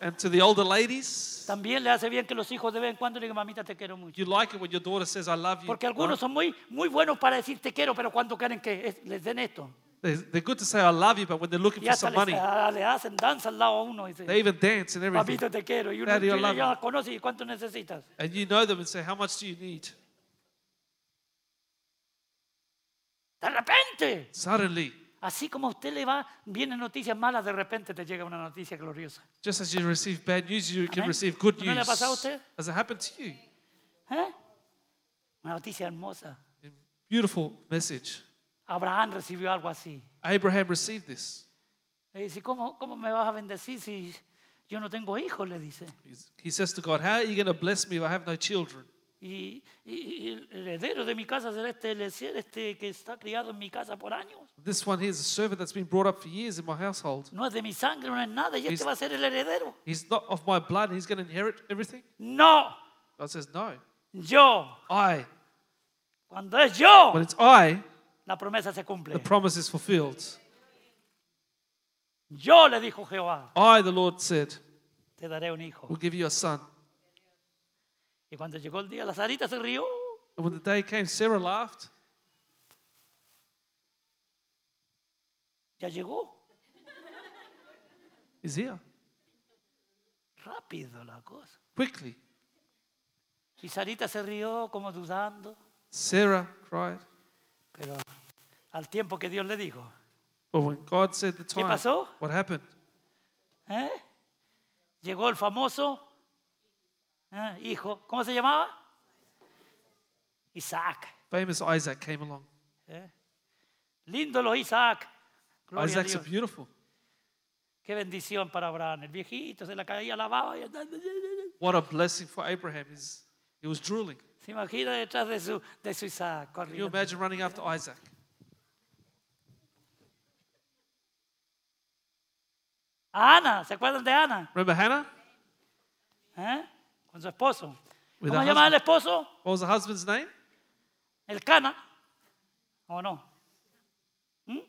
[0.02, 2.98] And to the older ladies, también le hace bien que los hijos de vez en
[2.98, 4.18] cuando le digan, mamita, te quiero mucho.
[4.22, 5.68] you like it when your daughter says, I love you.
[5.68, 9.06] Porque algunos son muy, muy buenos para decir te quiero, pero cuando quieren que es-
[9.06, 9.74] les den esto.
[10.04, 12.12] They're, good to say I love you, but when they're looking Y for hasta some
[12.14, 12.34] le, money,
[12.78, 14.04] le hacen danza al lado a uno.
[14.06, 15.38] Y dice, they even dance and everything.
[15.38, 15.94] papito te quiero.
[15.94, 16.80] Y uno Daddy, I y love ya you.
[16.82, 18.04] conoce y cuánto necesitas.
[18.20, 19.88] And you know them and say, How much do you need?
[23.42, 24.30] De repente.
[24.32, 28.38] Suddenly, Así como a usted le va, vienen noticias malas, de repente te llega una
[28.44, 29.22] noticia gloriosa.
[29.42, 31.08] just as you receive bad news, you can Amén.
[31.08, 31.88] receive good ¿No le ha news.
[31.88, 32.42] pasado a usted?
[32.58, 33.34] Has it happened to you?
[34.10, 34.34] ¿Eh?
[35.46, 36.38] Una noticia hermosa.
[37.10, 38.22] Beautiful message.
[38.68, 40.02] Abraham recibió algo así.
[40.22, 41.48] Abraham received this.
[42.14, 44.16] Le dice, ¿cómo, ¿cómo me vas a bendecir si
[44.70, 45.48] yo no tengo hijos?
[45.50, 45.86] Le dice.
[46.44, 48.36] He says to God, How are you going to bless me if I have no
[48.36, 48.86] children?
[49.20, 53.52] Y, y- y el heredero de mi casa será este, Eliezer, este que está criado
[53.52, 54.54] en mi casa por años.
[54.62, 57.32] This one here is a servant that's been brought up for years in my household.
[57.32, 58.58] No es de mi sangre, no es nada.
[58.58, 59.74] Y este He's- va a ser el heredero.
[59.86, 60.92] He's not of my blood.
[60.92, 62.04] He's going to inherit everything.
[62.20, 62.76] No,
[63.18, 63.74] God says, No.
[64.12, 64.68] yo.
[64.90, 65.26] I.
[66.28, 67.82] Cuando es yo, When it's I,
[68.26, 69.14] la promesa se cumple.
[69.14, 70.22] the promise is fulfilled.
[72.30, 74.54] Yo le dijo Jehová, I, the Lord, said,
[75.16, 75.88] te daré un hijo.
[75.88, 76.60] will give you a son.
[78.32, 79.86] Y cuando llegó el día, la Sarita se rió.
[80.36, 81.90] And when the day came, Sarah laughed.
[85.80, 86.34] Ya llegó.
[88.42, 88.80] He's here.
[90.44, 91.60] Rápido la cosa.
[91.76, 92.16] Quickly.
[93.62, 95.56] Y Sarita se rió como dudando.
[95.90, 97.00] Sarah cried.
[97.74, 97.98] Pero
[98.72, 99.84] al tiempo que Dios le dijo,
[100.52, 102.08] But when God said the time, pasó?
[102.20, 102.62] what happened?
[103.68, 103.90] ¿eh?
[105.02, 106.00] llegó el famoso
[107.32, 107.58] ¿eh?
[107.62, 108.68] hijo, ¿cómo se llamaba?
[110.54, 111.08] Isaac.
[111.30, 112.46] Famous Isaac came along.
[112.88, 113.12] ¿eh?
[114.06, 115.08] Lindo los Isaac.
[115.68, 116.30] Gloria Isaac's a Dios.
[116.30, 116.68] beautiful.
[117.82, 119.04] Qué bendición para Abraham.
[119.04, 120.58] El viejito se la caía, lavaba.
[120.58, 120.64] Y...
[121.60, 122.86] What a blessing for Abraham.
[122.92, 123.26] He's,
[123.62, 124.18] he was drooling.
[124.44, 126.52] Se imagina detrás de su, de su Isaac.
[126.52, 126.88] Can you corriendo.
[126.88, 127.98] imagine running after Isaac?
[133.14, 134.50] A Ana, ¿se acuerdan de Ana?
[134.54, 135.06] Remember Hannah?
[136.36, 136.66] ¿Eh?
[137.12, 137.78] Con su esposo.
[138.20, 138.76] With ¿Cómo her se llama el husband.
[138.76, 139.22] esposo?
[139.44, 140.28] What was the husband's name?
[141.28, 141.76] El Cana.
[142.88, 143.24] ¿O no?
[144.48, 144.60] ¿Mm?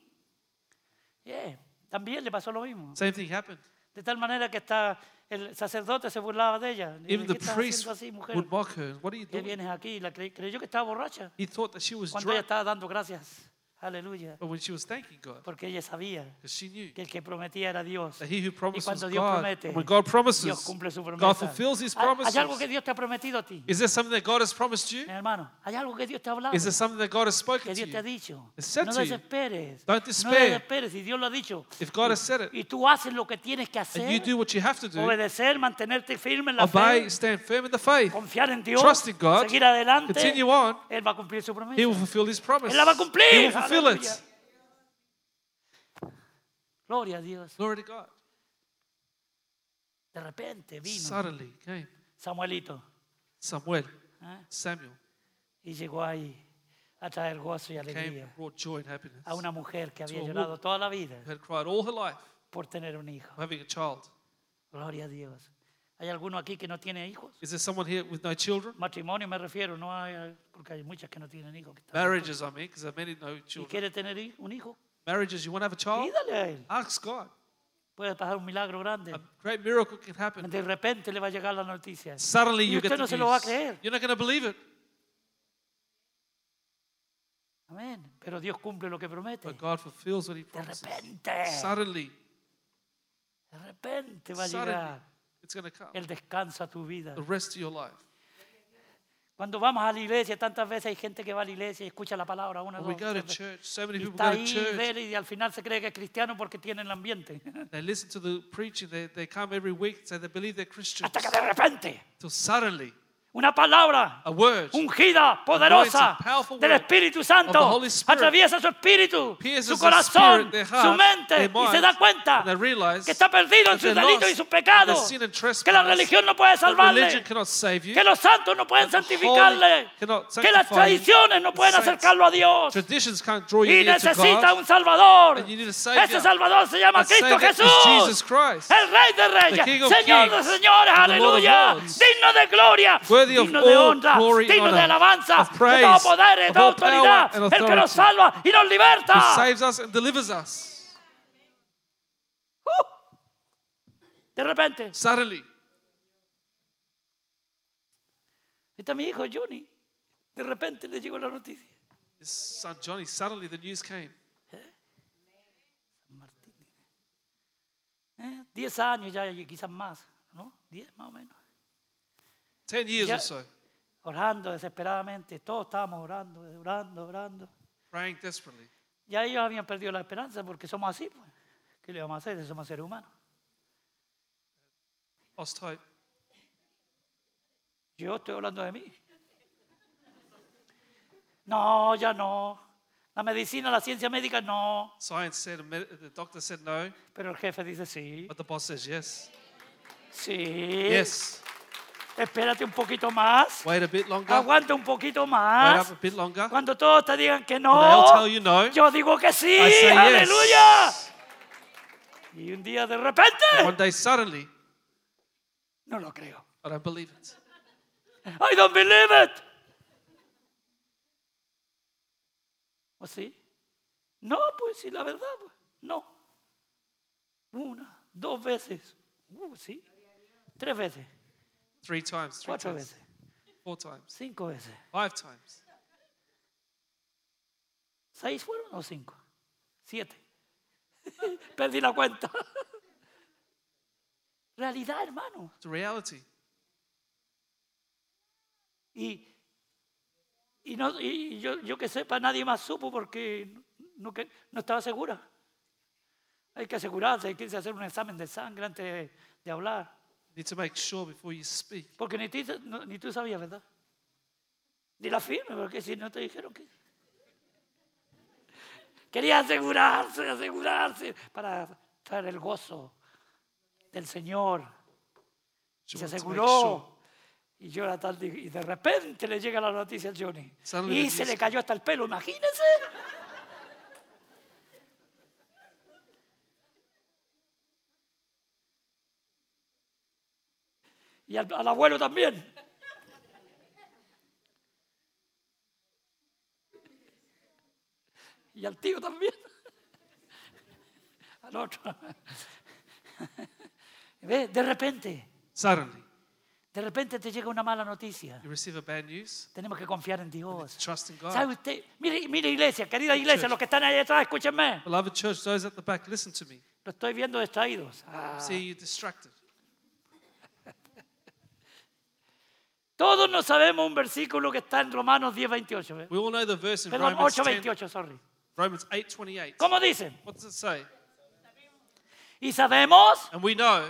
[1.25, 1.59] Yeah.
[1.91, 2.95] También le pasó lo mismo.
[2.95, 3.59] Same thing happened.
[3.95, 4.99] De tal manera que está
[5.31, 6.99] el sacerdote se burlaba de ella.
[7.07, 8.37] Even the ¿Qué estás priest así, mujer?
[8.37, 8.97] would mock her.
[9.03, 9.45] What are you ¿Qué doing?
[9.45, 9.99] vienes aquí?
[10.01, 11.31] La cre- creyó que estaba borracha.
[11.39, 12.45] He thought that she was Cuando ella drunk.
[12.45, 13.51] estaba dando gracias.
[13.85, 14.37] Aleluya.
[14.41, 17.21] But when she was thanking God, Porque ella sabía because she knew que el que
[17.21, 18.19] prometía era Dios.
[18.19, 19.33] that he who Y promises cuando was Dios God.
[19.41, 21.27] promete, when God Dios promises, cumple su promesa.
[21.27, 22.59] God fulfills his ¿Hay- ¿Hay algo promises.
[22.59, 23.63] que Dios te ha prometido a ti?
[23.67, 25.05] Is there something that God has promised you?
[25.07, 26.57] Mi hermano, ¿hay algo que Dios te ha hablado?
[26.57, 28.07] Is there something that God has Que spoken to Dios te ha you?
[28.07, 28.35] dicho.
[28.37, 29.85] No desesperes.
[29.87, 30.51] Don't No despair.
[30.51, 30.93] desesperes.
[30.93, 31.67] Si Dios lo ha dicho.
[31.79, 34.03] If God has said it, Y tú haces lo que tienes que hacer.
[34.03, 37.11] and you do what you have to do, Obedecer, mantenerte firme en la obey, fe.
[37.11, 38.81] stand firm in the faith, Confiar en Dios.
[38.81, 40.13] trust in God, seguir adelante.
[40.15, 41.81] continue on, Él va a cumplir su promesa.
[41.81, 42.71] He will fulfill His promise.
[42.71, 43.53] Él la va a cumplir.
[46.87, 47.57] Gloria a Dios.
[47.57, 48.07] Glory to God.
[50.13, 52.81] De repente vino Suddenly came Samuelito
[53.39, 53.85] Samuel,
[54.23, 54.47] ¿eh?
[54.49, 54.93] Samuel,
[55.65, 56.41] y llegó ahí
[57.01, 59.23] a traer gozo y came alegría and brought joy and happiness.
[59.27, 61.85] a una mujer que había To a llorado toda la vida Who had cried all
[61.85, 62.19] her life
[62.51, 63.35] por tener un hijo.
[63.35, 64.09] for having a child.
[64.71, 65.51] Gloria a Dios.
[65.99, 67.33] ¿Hay alguno aquí que no tiene hijos?
[67.41, 68.75] Is there someone here with no children?
[68.77, 71.75] Matrimonio me refiero, no hay, porque hay muchas que no tienen hijos.
[71.75, 73.71] que están- Marriages, I mean, because there are many no ¿Y children.
[73.71, 74.77] quiere tener hi- un hijo?
[75.07, 76.11] Marriages, you want to have a child?
[76.13, 76.65] Pídale a él.
[76.69, 77.29] Ask God.
[77.95, 79.13] Puede pasar un milagro grande.
[79.15, 80.51] A great miracle can happen.
[80.51, 82.19] De repente le va a llegar la noticia.
[82.19, 83.45] Suddenly Y you usted get no the se lo va a news.
[83.45, 83.79] creer.
[83.83, 84.57] You're not going to believe it.
[87.69, 88.03] Amén.
[88.19, 89.47] Pero Dios cumple lo que promete.
[89.49, 90.83] But God fulfills what He De promises.
[90.83, 92.13] repente, Suddenly,
[93.53, 95.14] de repente va a suddenly, llegar
[95.45, 95.91] it's going to come.
[95.95, 97.15] el descanso a tu vida.
[97.15, 97.95] The rest of your life.
[99.37, 101.89] Cuando vamos a la iglesia, tantas veces hay gente que va a la iglesia y
[101.89, 104.37] escucha la palabra una, When we go to church, so many Y people está go
[104.37, 104.77] to ahí, church.
[104.77, 107.41] ve, y al final se cree que es cristiano porque tiene el ambiente.
[107.73, 108.89] They listen to the preaching.
[108.89, 111.11] They, they come every week they believe they're Christians.
[111.13, 112.95] Hasta que de repente, Till suddenly,
[113.35, 119.77] una palabra a word ungida, poderosa Anointed, del Espíritu Santo Spirit atraviesa su espíritu, su
[119.77, 122.45] corazón, spirit, their su heart, mente their y se mind, da cuenta
[123.05, 125.13] que está perdido en sus delitos y sus pecados,
[125.65, 127.93] que la religión no puede salvarle, you.
[127.93, 133.85] que los santos no pueden santificarle, que las tradiciones no pueden acercarlo a Dios y
[133.85, 135.45] necesita un Salvador.
[135.49, 138.25] Ese Salvador se llama Cristo Jesús.
[138.71, 141.75] El Rey de Reyes, Señor de Señores, aleluya.
[141.75, 146.67] Digno de gloria, worthy de honra, glory digno de alabanza, de todo poder, de toda
[146.67, 149.15] autoridad, el que nos salva y nos liberta.
[149.15, 150.75] Who saves us and delivers us.
[154.35, 154.93] De repente.
[154.93, 155.45] Suddenly.
[158.95, 159.67] Mi hijo Johnny.
[160.35, 161.69] De repente le llegó la noticia.
[162.83, 164.11] Johnny, suddenly the news came.
[164.51, 164.75] ¿Eh?
[168.19, 168.45] ¿Eh?
[168.53, 170.53] Diez años ya, quizás más, ¿no?
[170.69, 171.44] Diez más o menos.
[172.67, 173.45] 10 years Ya- or so,
[174.03, 177.49] Orando desesperadamente, todos estábamos orando, orando, orando.
[177.91, 178.69] praying desperately.
[179.07, 181.31] Ya ellos habían perdido la esperanza porque somos así, pues.
[181.83, 182.45] ¿Qué le vamos a hacer?
[182.47, 183.11] Somos seres humanos.
[185.37, 185.79] Lost hope.
[187.97, 188.85] Yo estoy hablando de mí.
[191.47, 192.61] No, ya no.
[193.15, 194.93] La medicina, la ciencia médica, no.
[194.99, 198.27] Science said, the doctor said no, Pero el jefe dice sí.
[198.27, 199.31] but the boss says yes.
[200.11, 200.35] Sí.
[200.35, 201.44] Yes.
[202.17, 203.65] Espérate un poquito más.
[203.67, 204.33] Wait a bit longer.
[204.35, 205.91] Aguanta un poquito Wait más.
[205.91, 206.49] up a bit longer.
[206.49, 209.53] Cuando todos te digan que When no, tell you no, yo digo que sí.
[209.57, 210.87] I say Aleluya.
[210.87, 211.13] yes.
[212.35, 214.49] Y un día de repente, One day suddenly,
[215.87, 216.45] no lo creo.
[216.65, 217.37] I don't believe it.
[218.27, 219.31] I don't believe it.
[222.99, 223.37] ¿O sí?
[224.21, 226.05] No, pues sí, la verdad, pues, no.
[227.53, 228.97] Una, dos veces.
[229.31, 229.83] Uh, sí.
[230.57, 231.07] Tres veces,
[231.85, 233.05] Three times, three cuatro times, veces,
[233.63, 234.73] four times, cinco veces.
[234.91, 235.63] five times.
[238.13, 239.15] ¿Seis fueron o cinco?
[239.85, 240.17] Siete.
[241.57, 242.31] Perdí la cuenta.
[244.57, 245.53] Realidad, hermano.
[245.57, 246.23] It's reality.
[248.95, 249.37] Y,
[250.63, 253.53] y, no, y yo, yo que sepa, nadie más supo porque
[253.97, 255.21] no, que- no estaba segura.
[256.55, 259.11] Hay que asegurarse, hay que hacer un examen de sangre antes de,
[259.45, 260.04] de hablar.
[260.37, 261.89] Need to make sure before you speak.
[261.97, 263.63] Porque ni, ti- no- ni tú sabías, ¿verdad?
[264.99, 266.67] Ni la firme, porque si no te dijeron que...
[269.11, 271.69] Quería asegurarse, asegurarse, para
[272.03, 272.95] traer el gozo
[273.93, 274.63] del Señor.
[275.87, 276.99] You Y se want to make aseguró.
[277.61, 280.53] Y yo era tal, y de repente le llega la noticia al Johnny.
[280.63, 282.63] Suddenly Y the se news- le cayó hasta el pelo, imagínense.
[291.35, 292.55] Y al, al abuelo también.
[298.55, 299.35] Y al tío también.
[301.43, 301.81] Al otro.
[304.23, 304.53] ¿Ves?
[304.53, 306.05] De repente, Suddenly,
[306.73, 308.41] de repente te llega una mala noticia.
[308.45, 309.51] you receive a bad news.
[309.53, 310.77] Tenemos que confiar en Dios.
[310.79, 311.53] Trust in ¿Sabe God.
[311.55, 311.85] usted?
[311.99, 314.83] Mire, mire iglesia, querida iglesia, los que están ahí atrás, escúchenme.
[314.85, 316.61] Beloved church, those at the back, listen to me.
[316.85, 318.05] Lo estoy viendo distraídos.
[318.07, 318.39] Ah.
[318.41, 319.33] See you distracted.
[322.97, 325.97] Todos no sabemos un versículo que está en Romanos 10, 28.
[325.97, 326.07] ¿ve?
[326.11, 328.19] We all know the verse in Perdón, Romans 8, 10, 28, sorry.
[328.57, 329.57] Romans 8, 28.
[329.59, 330.17] ¿Cómo dicen?
[330.25, 330.85] What does it say?
[332.41, 333.83] Y sabemos And we know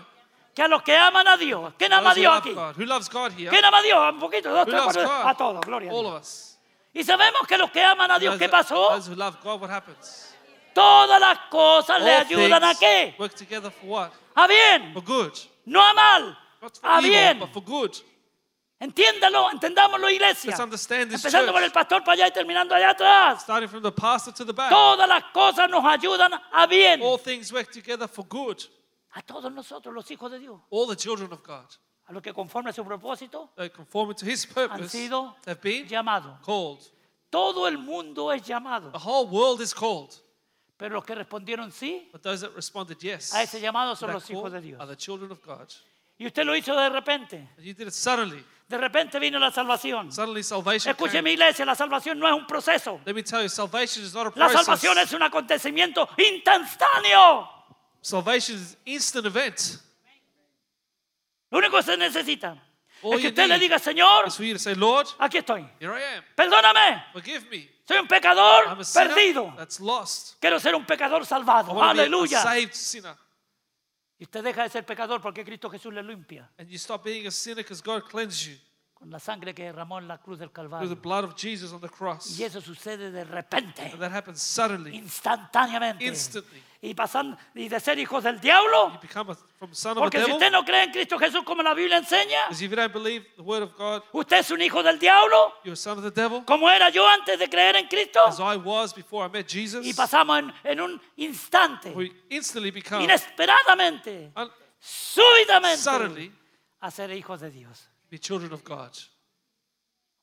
[0.54, 2.54] que a los que aman a Dios, ¿quién ama a those who Dios love aquí?
[2.54, 2.76] God.
[2.78, 3.50] Who loves God here?
[3.50, 4.12] ¿Quién ama a Dios?
[4.14, 5.28] Un poquito, dos, Who tres, loves cuatro, God?
[5.30, 6.14] a todos, gloria a All Dios.
[6.14, 6.58] of us.
[6.94, 8.88] Y sabemos que los que aman a Dios, Those ¿qué that- pasó?
[8.90, 10.34] Those who love God, what happens?
[10.72, 13.14] Todas las cosas le All ayudan a things qué?
[13.18, 14.12] work together for what?
[14.36, 15.32] A bien, For good.
[15.66, 17.38] no a mal, Not for a evil, bien.
[17.40, 17.96] but for good.
[18.84, 20.50] Entiéndalo, entendámoslo, iglesia.
[20.50, 23.40] Let's understand this Empezando por el pastor para allá y terminando allá atrás.
[23.42, 24.68] Starting from the pastor to the back.
[24.68, 27.00] Todas las cosas nos ayudan a bien.
[27.02, 28.58] All things work together for good.
[29.12, 30.60] A todos nosotros, los hijos de Dios.
[30.70, 31.64] All the children of God.
[32.06, 34.90] A los que conforme a su propósito They conforming to his han purpose.
[34.90, 36.38] sido They've been llamados.
[36.44, 36.82] called.
[37.30, 38.92] Todo el mundo es llamado.
[38.92, 40.14] The whole world is called.
[40.76, 44.28] Pero los que respondieron sí, But those that responded yes a ese llamado son los
[44.28, 44.78] hijos de Dios.
[44.78, 45.72] are the children of God.
[46.18, 47.48] Y usted lo hizo de repente.
[47.58, 48.44] You did it suddenly.
[48.68, 50.10] De repente vino la salvación.
[50.12, 51.22] Suddenly salvation Escuche came.
[51.22, 53.00] mi iglesia, la salvación no es un proceso.
[53.04, 54.64] Let me tell you, salvation is not a La process.
[54.64, 57.48] salvación es un acontecimiento instantáneo.
[58.00, 59.60] Salvation is an instant event.
[61.50, 62.56] Lo único que se necesita
[63.02, 65.68] All es que usted le diga, Señor, say, Lord, aquí estoy.
[65.78, 66.24] here I am.
[66.34, 67.68] Perdóname, Forgive me.
[67.86, 69.54] soy un pecador I'm a perdido.
[69.56, 70.36] that's lost.
[70.40, 71.80] Quiero ser un pecador salvado.
[71.82, 72.42] Aleluya.
[74.24, 76.50] Usted deja de ser pecador porque Cristo Jesús le limpia.
[76.58, 78.56] And you stop being a sinner because God cleansed you
[79.04, 80.96] con la sangre que derramó en la cruz del through the Calvario.
[80.96, 82.38] blood of Jesus on the cross.
[82.38, 84.96] Y eso sucede de repente, And that happens suddenly.
[84.96, 86.06] instantáneamente.
[86.06, 86.62] Instantly.
[86.80, 90.00] Y pasan y de ser hijos del diablo, You become a, from son of a
[90.04, 90.34] porque si devil.
[90.36, 93.26] usted no cree en Cristo Jesús como la Biblia enseña, Because if you don't believe
[93.36, 96.10] the word of God, usted es un hijo del diablo, you're a son of the
[96.10, 96.42] devil.
[96.46, 98.24] como era yo antes de creer en Cristo.
[98.24, 99.84] As I was before I met Jesus.
[99.84, 106.32] Y pasamos en, en un instante, We instantly become inesperadamente, un- súbitamente, suddenly
[106.80, 107.90] a ser hijos de Dios.
[108.10, 108.92] Be children of God.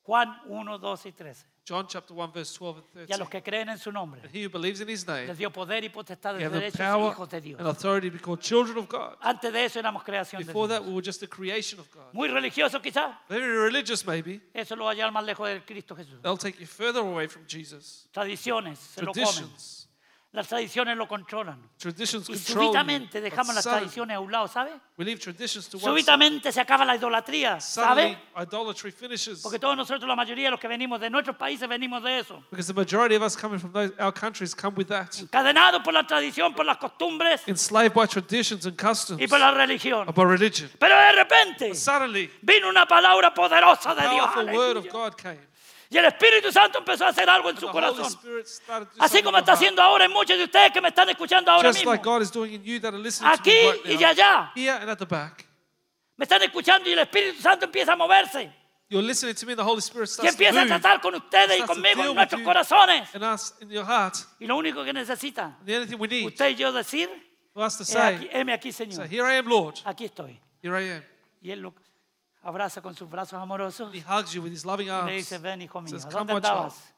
[0.03, 1.45] Juan 1, 2 y 13.
[1.63, 3.19] John chapter 1, verse 12 and Y a 13.
[3.19, 5.51] los que creen en su nombre, And he who believes in his name, les dio
[5.51, 7.59] poder y potestad de the power hijos de Dios.
[7.59, 9.15] and authority to be called children of God.
[9.21, 10.79] Antes de eso éramos creación de Before Dios.
[10.79, 12.11] that, we were just a creation of God.
[12.13, 13.15] Muy religioso quizás.
[13.29, 14.41] Very religious, maybe.
[14.55, 16.19] Eso lo va a llevar más lejos Cristo Jesús.
[16.23, 18.07] They'll take you further away from Jesus.
[18.11, 19.23] Tradiciones, se lo comen.
[19.27, 19.87] Traditions.
[20.33, 21.59] Las tradiciones lo controlan.
[21.77, 24.71] Traditions Y control súbitamente But dejamos las tradiciones a un lado, ¿sabe?
[24.97, 25.83] We leave traditions to one.
[25.87, 28.17] Súbitamente se acaba la idolatría, ¿sabe?
[28.41, 29.41] idolatry finishes.
[29.41, 32.41] Porque todos nosotros, la mayoría de los que venimos de nuestros países, venimos de eso.
[32.49, 35.09] Because the majority of us coming from those, our countries come with that.
[35.19, 39.51] Encadenados por la tradición, por las costumbres Enslaved by traditions and customs, y por la
[39.51, 40.07] religión.
[40.07, 40.69] or by religion.
[40.79, 44.27] Pero de repente Suddenly, vino una palabra poderosa de Dios.
[44.31, 44.87] powerful word of.
[44.87, 45.50] God came.
[45.91, 48.07] Y el Espíritu Santo empezó a hacer algo en su corazón.
[48.65, 51.67] To Así como está haciendo ahora en muchos de ustedes que me están escuchando ahora
[51.73, 51.91] mismo.
[52.31, 52.45] to
[53.25, 53.51] Aquí
[53.83, 54.53] y allá.
[56.15, 58.53] Me están escuchando y el Espíritu Santo empieza a moverse.
[58.87, 61.15] You're listening to me, the Holy Spirit Y starts to empieza a move tratar con
[61.15, 63.13] ustedes y to conmigo en nuestros corazones.
[63.13, 64.15] and us in your heart.
[64.39, 65.57] Y lo único que necesita
[66.25, 67.09] usted y yo decir,
[67.77, 69.07] to "He aquí, heme aquí, say, Señor.
[69.11, 69.75] Here I am, Lord.
[69.83, 70.39] Aquí estoy.
[70.63, 71.03] Here I am.
[71.41, 71.73] Y Él lo
[72.43, 75.11] abraza con sus brazos amorosos He hugs you with his loving y le arms.
[75.11, 76.45] dice, ven, hijo mío, Says, ¿dónde "Come, my child.
[76.45, 76.93] andabas?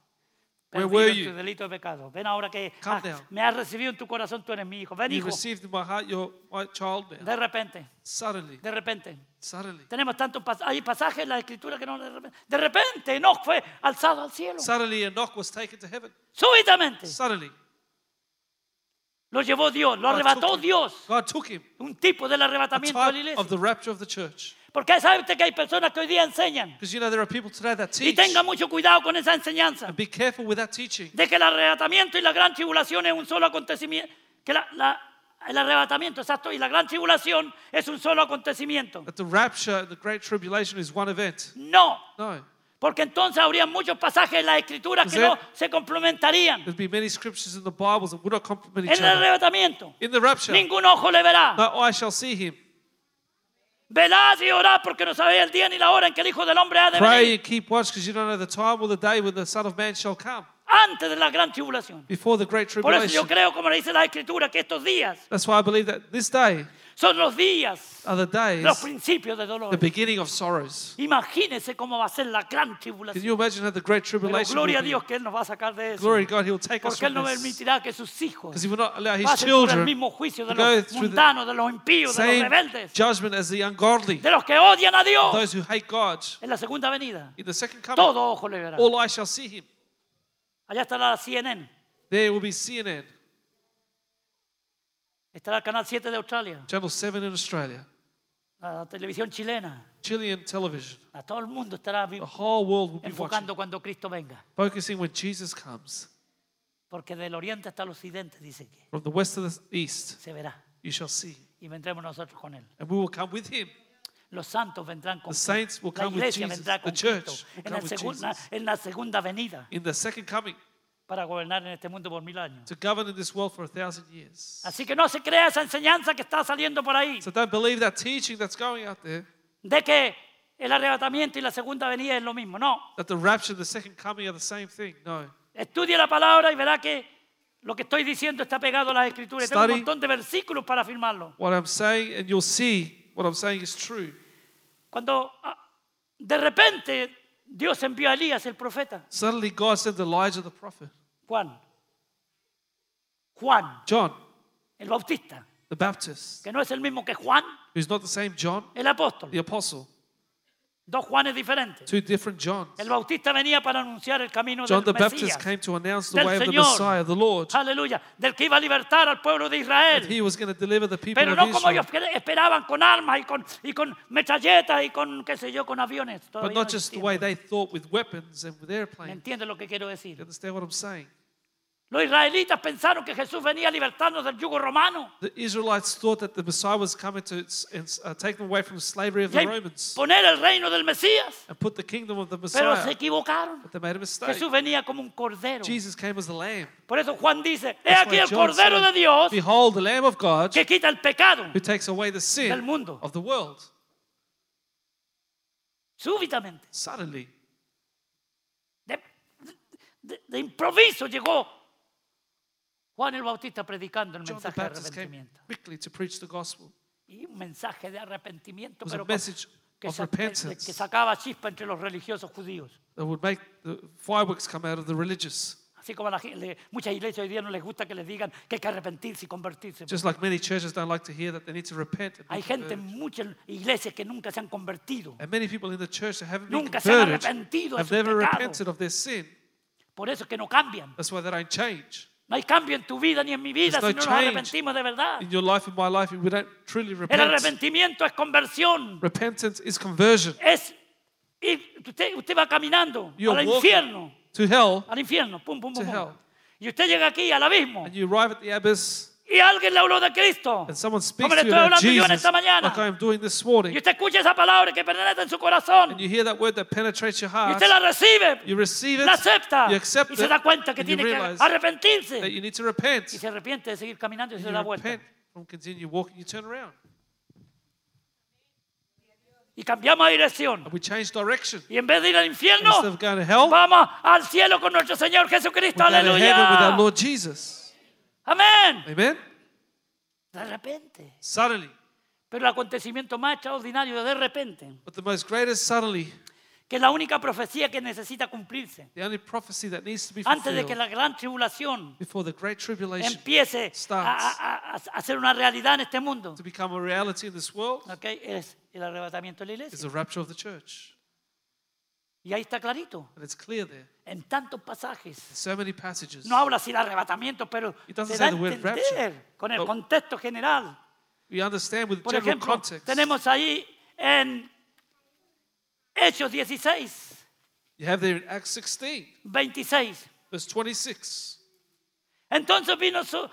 [0.72, 1.30] Where were you?
[1.30, 2.10] tu delito de pecado.
[2.10, 4.96] Ven ahora que Come ah, me has recibido en tu corazón, tú eres mi hijo.
[4.96, 5.28] Ven, You hijo.
[5.28, 6.34] received in my heart your
[6.74, 7.24] child now.
[7.24, 9.20] De repente, Suddenly, de repente.
[9.40, 12.38] suddenly, Tenemos tantos hay pasajes en la escritura que no de repente.
[12.48, 14.60] De repente, Enoch fue alzado al cielo.
[14.60, 16.12] suddenly Enoch was taken to heaven.
[16.32, 17.06] Súbitamente.
[17.06, 17.52] Suddenly,
[19.30, 20.62] Lo llevó Dios, lo God arrebató took him.
[20.62, 20.94] Dios.
[21.08, 21.64] God took him.
[21.80, 23.40] Un tipo del arrebatamiento de la type iglesia.
[23.42, 24.56] of the rapture of the church.
[24.74, 26.72] Porque sabe usted que hay personas que hoy día enseñan.
[26.74, 28.16] Because you know there are people today that Y teach.
[28.16, 29.86] tenga mucho cuidado con esa enseñanza.
[29.88, 31.12] And be careful with that teaching.
[31.14, 34.12] De que el arrebatamiento y la gran tribulación es un solo acontecimiento.
[34.44, 35.00] Que la- la-
[35.48, 39.04] el arrebatamiento, exacto, y la gran tribulación es un solo acontecimiento.
[39.06, 41.52] That the rapture and the great tribulation is one event.
[41.56, 42.00] No.
[42.18, 42.44] No.
[42.80, 46.64] Porque entonces habría muchos pasajes en las escrituras que no se complementarían.
[46.66, 49.18] There'd be many scriptures in the Bibles that would not complement En each el other.
[49.18, 51.56] arrebatamiento, In the rapture, ningún ojo le verá.
[51.56, 52.56] no eye shall see him.
[53.94, 56.46] Velad y orad porque no sabéis el día ni la hora en que el Hijo
[56.48, 58.82] del Hombre ha de Pray venir and keep watch because you don't know the time
[58.82, 60.46] or the day when the Son of Man shall come.
[60.66, 62.04] antes de la gran tribulación.
[62.08, 63.28] Before the great Por eso yo tribulation.
[63.28, 66.32] creo, como le dice la Escritura, que estos días That's why I believe that this
[66.32, 69.72] day son los días, are the days, los principios de dolor.
[69.72, 70.94] the beginning of sorrows.
[70.98, 73.24] Imagínese cómo va a ser la gran Can tribulación.
[73.24, 74.88] you imagine how the great Pero tribulation gloria a will be?
[74.90, 76.04] Dios que Él nos va a sacar de eso.
[76.04, 77.40] Glory to God, He will take us Porque Él from no this.
[77.40, 80.12] permitirá que sus hijos Because He will not allow His pasen por el children mismo
[80.12, 82.92] juicio de to go los through the mundanos, de los impíos, de los same rebeldes,
[82.94, 85.32] judgment as the ungodly, de los que odian a Dios.
[85.34, 86.20] those who hate God.
[86.42, 88.78] En la segunda venida, In the second coming, todo ojo le verá.
[88.78, 89.64] all eyes shall see Him.
[90.68, 91.68] Allá estará la CNN,
[92.10, 93.04] There will be CNN,
[95.34, 97.88] estará el canal 7 de Australia, Channel 7 in Australia,
[98.62, 99.90] la televisión chilena.
[100.02, 101.00] Chilean television.
[101.14, 104.44] A todo el mundo estará The whole world will be watching, enfocando cuando Cristo venga.
[104.56, 106.10] focusing when Jesus comes.
[106.90, 110.32] Porque del oriente hasta el occidente, dice que From the west to the east, se
[110.34, 110.54] verá.
[110.84, 111.36] you shall see.
[111.60, 112.66] Y vendremos nosotros con Él.
[112.80, 113.68] And we will come with Him.
[114.30, 116.58] Los santos vendrán con The saints will La come with iglesia Jesus.
[116.60, 118.38] vendrá The con church Cristo will en, come el with Jesus.
[118.52, 120.56] en la segunda venida In the second coming,
[121.06, 122.68] para gobernar en este mundo por mil años.
[122.68, 124.62] to govern in this world for a thousand years.
[124.66, 127.80] Así que no se crea esa enseñanza que está saliendo por ahí So don't believe
[127.80, 129.26] that teaching that's going out there
[129.62, 130.16] de que
[130.58, 132.58] el arrebatamiento y la segunda venida es lo mismo.
[132.58, 132.78] No.
[132.98, 134.96] that the rapture the second coming are the same thing.
[135.06, 135.30] No.
[135.54, 137.06] Estudie la palabra y verá que
[137.62, 139.50] lo que estoy diciendo está pegado a las escrituras.
[139.50, 139.80] Tengo un Study.
[139.80, 141.34] montón de versículos para afirmarlo.
[141.38, 144.14] What I'm saying, and you'll see what I'm saying is true.
[144.90, 145.58] Cuando ah,
[146.18, 147.23] de repente
[147.56, 150.90] Dios envió a Elías, el profeta, Suddenly, God sent Elijah the prophet,
[151.28, 151.56] Juan,
[153.36, 154.12] Juan, John
[154.80, 157.44] el bautista, the Baptist, que no es el mismo que Juan,
[157.76, 159.30] who's not the same John, el apóstol.
[159.30, 159.88] the apostle.
[160.86, 161.86] Dos Juanes diferentes.
[161.90, 162.78] Two different Johns.
[162.78, 165.38] El bautista venía para anunciar el camino John the del Baptist Mesías.
[165.42, 166.66] came to announce the del way of the Señor.
[166.72, 167.48] Messiah, the Lord.
[167.54, 168.02] Aleluya.
[168.18, 170.08] Del que iba a libertar al pueblo de That Israel.
[170.12, 171.86] he was going to deliver the people Pero of no como Israel.
[172.04, 175.80] ellos esperaban, con armas y con, y con metralletas y con, qué sé yo, con
[175.80, 176.20] aviones.
[176.24, 177.04] But Todavía not no just the existían.
[177.04, 179.14] way they thought with weapons and with ¿Me airplanes.
[179.14, 180.20] entiende lo que quiero You decir?
[180.20, 181.08] understand what I'm saying?
[181.94, 185.12] Los israelitas pensaron que Jesús venía a libertarnos del yugo romano.
[185.22, 187.46] The Israelites thought that the Messiah was coming to
[188.04, 191.46] uh, take them away from the slavery of the Romans poner el reino del Mesías.
[191.48, 192.92] and put the kingdom of the Pero se Messiah.
[192.96, 193.62] equivocaron.
[193.62, 194.30] But they made a mistake.
[194.36, 195.64] Jesús venía como un cordero.
[195.64, 196.68] Jesus came as the Lamb.
[196.88, 200.52] Por eso Juan dice, he aquí el cordero de Dios Behold, the Lamb of God
[200.52, 202.98] que quita el pecado who takes away the del sin mundo.
[203.04, 203.62] of the world.
[205.96, 206.68] Súbitamente.
[206.72, 207.30] Suddenly,
[208.86, 209.00] De,
[210.02, 211.48] de- de improviso llegó
[212.96, 215.40] Juan el Bautista predicando el John mensaje de arrepentimiento.
[215.48, 216.72] quickly to preach the gospel.
[217.08, 222.32] Y un mensaje de arrepentimiento, pero que, of repentance que sacaba chispa entre los religiosos
[222.32, 222.72] judíos.
[222.96, 225.60] that would make the fireworks come out of the religious.
[225.76, 228.08] Así como a la gen- le- muchas iglesias hoy día no les gusta que les
[228.08, 229.86] digan que hay que arrepentirse y convertirse.
[229.86, 232.20] Just like many churches don't like to hear that they need to repent.
[232.20, 233.00] and Hay gente en converted.
[233.02, 235.18] muchas iglesias que nunca se han convertido.
[235.20, 237.82] And many people in the church that haven't been Nunca se han converted arrepentido de
[237.82, 238.38] have su never pecado.
[238.38, 239.28] repented of their sin.
[239.94, 240.96] Por eso es que no cambian.
[240.96, 242.08] That's why they don't change.
[242.34, 244.24] No hay cambio en tu vida ni en mi vida There's si no no nos
[244.26, 245.22] arrepentimos de verdad.
[245.22, 247.22] in your life and my life if we don't truly El repent.
[247.22, 249.00] arrepentimiento es conversión.
[249.00, 250.36] Repentance is conversion.
[250.42, 250.74] Es
[251.40, 255.86] ir- usted, usted va caminando You're al infierno, to hell al infierno, pum, pum, pum,
[255.86, 255.94] pum.
[255.94, 256.08] hell.
[256.60, 259.80] Y usted llega aquí al abismo and you arrive at the abyss y alguien le
[259.80, 260.66] habló de Cristo.
[260.68, 262.62] and someone speaks Como le to you estoy about hablando yo en Jesus esta mañana.
[262.68, 265.38] like I am doing this Y morning usted escucha esa palabra que penetra en su
[265.40, 265.92] corazón.
[265.92, 267.54] And you hear that word that penetrates your y heart.
[267.56, 269.06] usted la recibe, you receive it.
[269.06, 269.70] La acepta.
[269.70, 270.30] You accept y se it.
[270.30, 272.20] da cuenta que and you tiene que realize arrepentirse.
[272.22, 273.14] that you need to repent.
[273.14, 274.84] Y se arrepiente de seguir caminando y se you da vuelta.
[274.90, 275.04] repent
[275.48, 276.16] continue walking.
[276.18, 276.74] You turn around.
[279.56, 280.64] Y cambiamos de dirección.
[280.66, 281.62] and we change direction.
[281.70, 284.60] Y en vez de ir al infierno, instead of going to hell vamos al cielo
[284.60, 285.84] con nuestro Señor we Jesucristo.
[285.84, 286.78] go to heaven with our Aleluya.
[286.78, 287.63] Lord Jesus
[288.26, 288.84] Amén.
[288.88, 289.18] amen
[290.32, 291.14] De repente.
[291.20, 291.70] suddenly
[292.30, 296.12] Pero el acontecimiento más extraordinario de repente, but the most greatest suddenly
[296.68, 300.24] que es la única profecía que necesita cumplirse the only prophecy that needs to be
[300.26, 305.18] antes de que la gran tribulación before the great tribulation empiece a, a- a- ser
[305.20, 308.06] una realidad en este mundo, to become a reality in this world ¿ok?
[308.24, 309.90] es el arrebatamiento de la is iglesia.
[309.90, 310.93] the rapture of the church
[312.26, 315.18] Y ahí está clarito, and it's clear there en tantos pasajes.
[315.34, 318.38] so many passages No habla así de arrebatamiento, pero It doesn't se da a say
[318.38, 319.26] the word entender rapture.
[319.38, 320.78] con el contexto general.
[321.30, 323.66] we understand with Por general ejemplo, context tenemos ahí
[323.98, 324.50] en
[325.96, 327.26] Hechos 16,
[327.78, 330.08] you have there in acts 16 26.
[330.32, 331.40] verse 26
[332.30, 333.30] Entonces vino, su-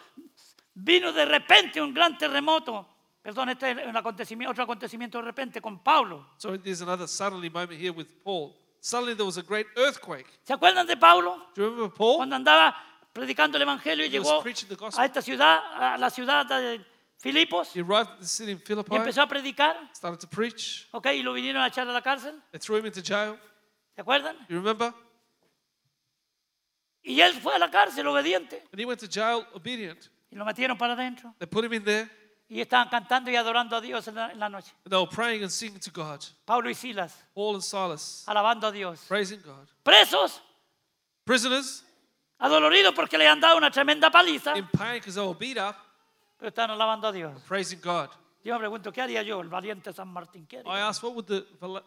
[0.74, 2.86] vino de repente un gran terremoto.
[3.22, 6.26] Perdón, este es un acontecimiento, otro acontecimiento de repente con Pablo.
[6.38, 10.52] so there's another suddenly moment here with paul suddenly there was a great earthquake ¿Se
[10.52, 11.36] acuerdan de Pablo?
[11.54, 12.74] do you remember paul Cuando andaba
[13.12, 15.02] predicando el Evangelio y He was llegó preaching the gospel.
[15.02, 16.84] a esta ciudad, a la ciudad de
[17.18, 20.88] Filipos, he arrived at the city in y philippi empezó a predicar, started to preach
[20.92, 21.06] ¿ok?
[21.14, 23.36] Y lo vinieron a echar a la cárcel, they threw him into jail
[23.94, 24.36] ¿se acuerdan?
[24.48, 24.94] you remember
[27.02, 30.44] Y él fue a la cárcel obediente, and he went to jail obedient y lo
[30.44, 31.34] metieron para adentro.
[31.38, 32.08] they put him in there
[32.52, 34.72] Y estaban cantando y adorando a Dios en la, en la noche.
[34.84, 38.66] and they were praying and singing to god Pablo y Silas, paul and silas alabando
[38.66, 39.04] a Dios.
[39.06, 40.42] praising god Presos,
[41.24, 41.84] prisoners
[42.38, 45.76] adoloridos porque le han dado una tremenda paliza, in pain because they were beat up
[46.38, 47.40] pero están alabando a Dios.
[47.46, 48.08] praising god
[48.42, 50.46] Yo me pregunto, ¿qué haría yo, el valiente San Martín?
[50.46, 50.72] ¿Qué haría?
[50.72, 51.84] i asked what would the val-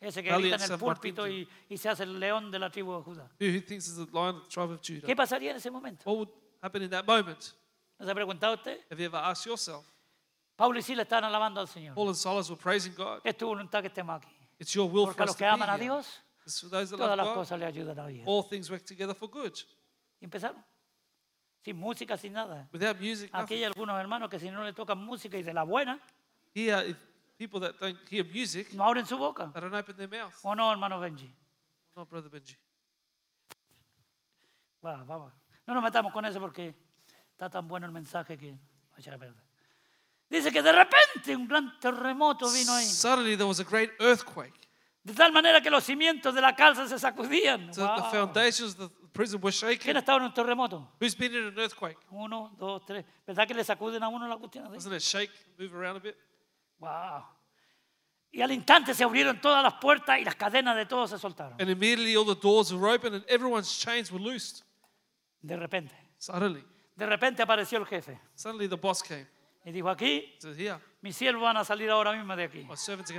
[0.00, 2.58] Ese que grita en el San Martín púlpito y, y se hace el león de
[2.60, 3.28] la tribu de Judá.
[3.40, 6.02] who thinks is the lion of the tribe of judah ¿Qué pasaría en ese momento?
[6.04, 6.28] What would
[6.62, 7.52] happen in that moment?
[7.98, 8.78] ¿No se ha preguntado usted?
[8.90, 9.84] Have you ever asked yourself?
[10.56, 11.94] Pablo y Silas estaban alabando al Señor.
[11.94, 13.20] Paul and Silas were praising God.
[13.24, 14.28] Es tu voluntad que estemos aquí.
[14.58, 15.84] It's your will Porque for a us los to que be aman a here.
[15.84, 17.34] Dios, It's for those that todas love las God.
[17.34, 18.24] cosas le ayudan a bien.
[18.26, 19.52] All things work together for good.
[20.20, 20.64] Y empezaron.
[21.64, 22.68] Sin música, sin nada.
[22.72, 23.56] Without music, Aquí nothing.
[23.56, 25.98] hay algunos hermanos que si no le tocan música y de la buena,
[26.54, 26.96] Here, if
[27.36, 29.50] people that don't hear music, no abren su boca.
[29.52, 30.34] they don't open their mouth.
[30.44, 31.34] ¿O no, hermano Benji?
[31.96, 32.54] Not Brother Benji.
[34.84, 35.32] Va, vamos.
[35.66, 36.74] No nos metamos con eso porque
[37.32, 39.42] está tan bueno el mensaje que va a echar a perder.
[40.34, 42.84] Dice que de repente un gran terremoto vino ahí.
[42.86, 44.52] Suddenly there was a great earthquake.
[45.04, 47.72] De tal manera que los cimientos de la cárcel se sacudían.
[47.72, 48.10] So the Wow.
[48.10, 50.90] foundations of the prison were ¿Quién ha estado en un terremoto?
[51.00, 51.98] Who's been in an earthquake?
[52.10, 53.04] Uno, dos, tres.
[53.24, 54.64] ¿Verdad que le sacuden a uno la cuestión?
[54.66, 54.74] así?
[54.74, 56.16] Doesn't it shake, move around a bit?
[56.80, 57.24] Wow.
[58.32, 61.52] Y al instante se abrieron todas las puertas y las cadenas de todos se soltaron.
[61.60, 64.64] And immediately all the doors were open and everyone's chains were loosed.
[65.42, 65.94] De repente.
[66.18, 66.64] Suddenly.
[66.96, 69.28] De repente apareció el jefe Suddenly the boss came.
[69.64, 72.66] Y dijo, aquí Here, mis siervos van a salir ahora mismo de aquí.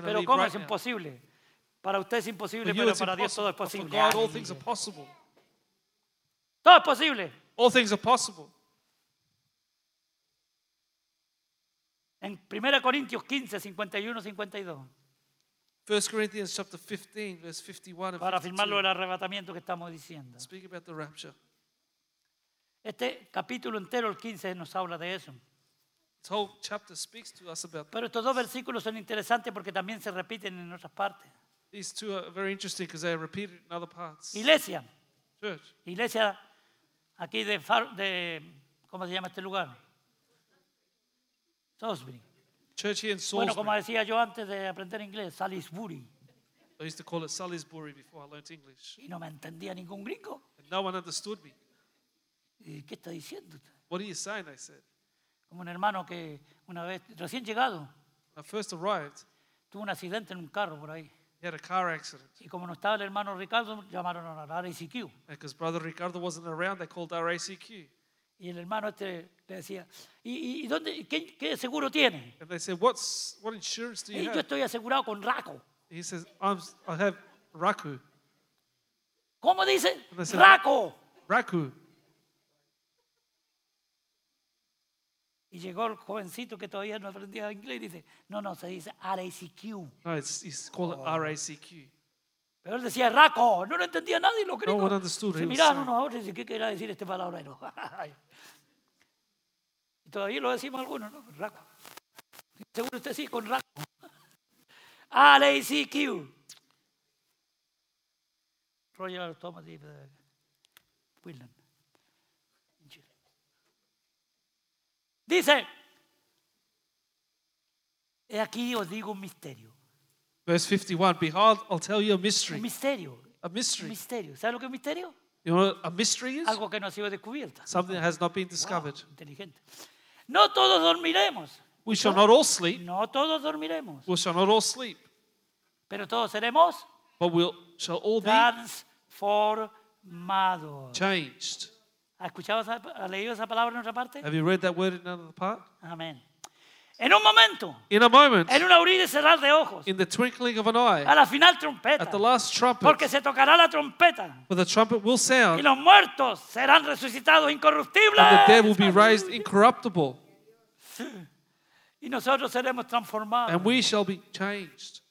[0.03, 0.61] Pero ¿cómo right es now.
[0.61, 1.21] imposible?
[1.81, 3.89] Para usted es imposible, For pero para Dios todo es posible.
[3.89, 5.05] God all things are possible.
[6.61, 7.31] todo es posible.
[7.55, 8.47] All things are possible.
[12.21, 14.87] En 1 Corintios 15, 51, 52,
[15.87, 18.77] 1 Corinthians chapter 15, verse 51 and para afirmarlo 52.
[18.77, 20.39] del arrebatamiento que estamos diciendo.
[20.39, 21.33] Speak about the rapture.
[22.83, 25.33] Este capítulo entero, el 15, nos habla de eso.
[26.25, 30.01] This whole chapter speaks to us about Pero estos dos versículos son interesantes porque también
[30.01, 31.29] se repiten en otras partes.
[31.71, 34.33] these two are very interesting because they are repeated in other parts.
[34.33, 34.83] Iglesia,
[35.39, 36.35] Church, iglesia
[37.17, 38.41] aquí de, Far- de
[38.89, 39.77] ¿cómo se llama este lugar?
[41.79, 42.19] Salisbury.
[42.75, 43.55] church here in Bueno, Salisbury.
[43.55, 46.07] como decía yo antes de aprender inglés, Salisbury.
[46.79, 48.97] I used to call it Salisbury before I learnt English.
[48.97, 50.41] Y no me entendía ningún gringo.
[50.57, 51.53] And no one understood me.
[52.61, 53.69] ¿Y qué está diciendo usted?
[53.89, 54.45] What are you saying?
[54.45, 54.81] They said.
[55.55, 57.87] Como un hermano que una vez, recién llegado,
[58.35, 59.13] I first arrived,
[59.69, 61.09] tuvo un accidente en un carro por ahí.
[61.41, 62.29] he had a car accident.
[62.41, 65.09] Y como no estaba el hermano Ricardo, llamaron a la RICQ.
[65.29, 67.69] Because Brother Ricardo wasn't around, they called our ACQ.
[68.37, 69.87] Y el hermano este le decía,
[70.23, 72.35] ¿y, y- y dónde, qué, qué seguro tiene?
[72.41, 74.39] And they said, What's, What insurance do "Eh, you yo have?
[74.41, 75.61] estoy asegurado con RACO.
[75.89, 77.15] He says, I'm, I have
[77.53, 77.97] Raku.
[79.39, 80.05] ¿Cómo dice?
[80.33, 80.93] RACO.
[81.29, 81.71] Raku.
[85.55, 88.93] Y llegó el jovencito que todavía no aprendía inglés y dice, no, no, se dice
[89.01, 89.63] RACQ.
[90.03, 91.89] No, it's, it's called it RACQ.
[92.61, 94.83] Pero él decía raco, no lo entendía nadie los gringos.
[94.83, 95.33] one understood.
[95.33, 97.57] Se He was miraban unos a otros y decían, ¿qué quería decir este palabrero?
[100.03, 101.25] y todavía lo decimos algunos, ¿no?
[101.37, 101.65] Raco.
[102.73, 103.65] Seguro usted sí, con raco.
[105.09, 106.33] RACQ.
[108.97, 110.09] Royal Automotive eh,
[111.23, 111.54] Wheeling.
[115.27, 115.65] Dice,
[118.27, 119.71] he aquí os digo un misterio.
[120.45, 122.59] Verse 51 Behold, I'll tell you a Un mystery.
[122.61, 123.17] misterio.
[123.41, 123.89] A Un mystery.
[123.89, 124.35] misterio.
[124.37, 125.13] ¿Sabe lo que es un misterio?
[125.43, 126.47] You know what a mystery is?
[126.47, 127.61] Algo que no ha sido descubierto.
[127.65, 128.95] Something that has not been Wow, discovered.
[129.09, 129.59] inteligente.
[130.27, 131.49] No todos dormiremos.
[131.85, 132.81] We shall not all sleep.
[132.81, 134.07] No todos dormiremos.
[134.07, 134.97] We shall not all sleep.
[135.87, 136.75] Pero todos seremos
[137.19, 140.93] But we shall all be transformados.
[140.93, 141.69] changed.
[142.17, 144.19] ¿Ha escuchado, esa- ha leído esa palabra en otra parte?
[144.19, 145.61] Have you read that word in another part?
[145.81, 146.21] Amén.
[146.97, 150.05] En un momento, In a moment, en un abrir y cerrar de ojos, in the
[150.05, 153.57] twinkling of an eye, a la final trompeta, at the last trumpet, porque se tocará
[153.57, 158.53] la trompeta for the trumpet will y sound, los muertos serán resucitados incorruptibles and the
[158.53, 160.15] dead will be raised incorruptible,
[161.99, 163.51] y nosotros seremos transformados.
[163.53, 165.01] and we shall be changed.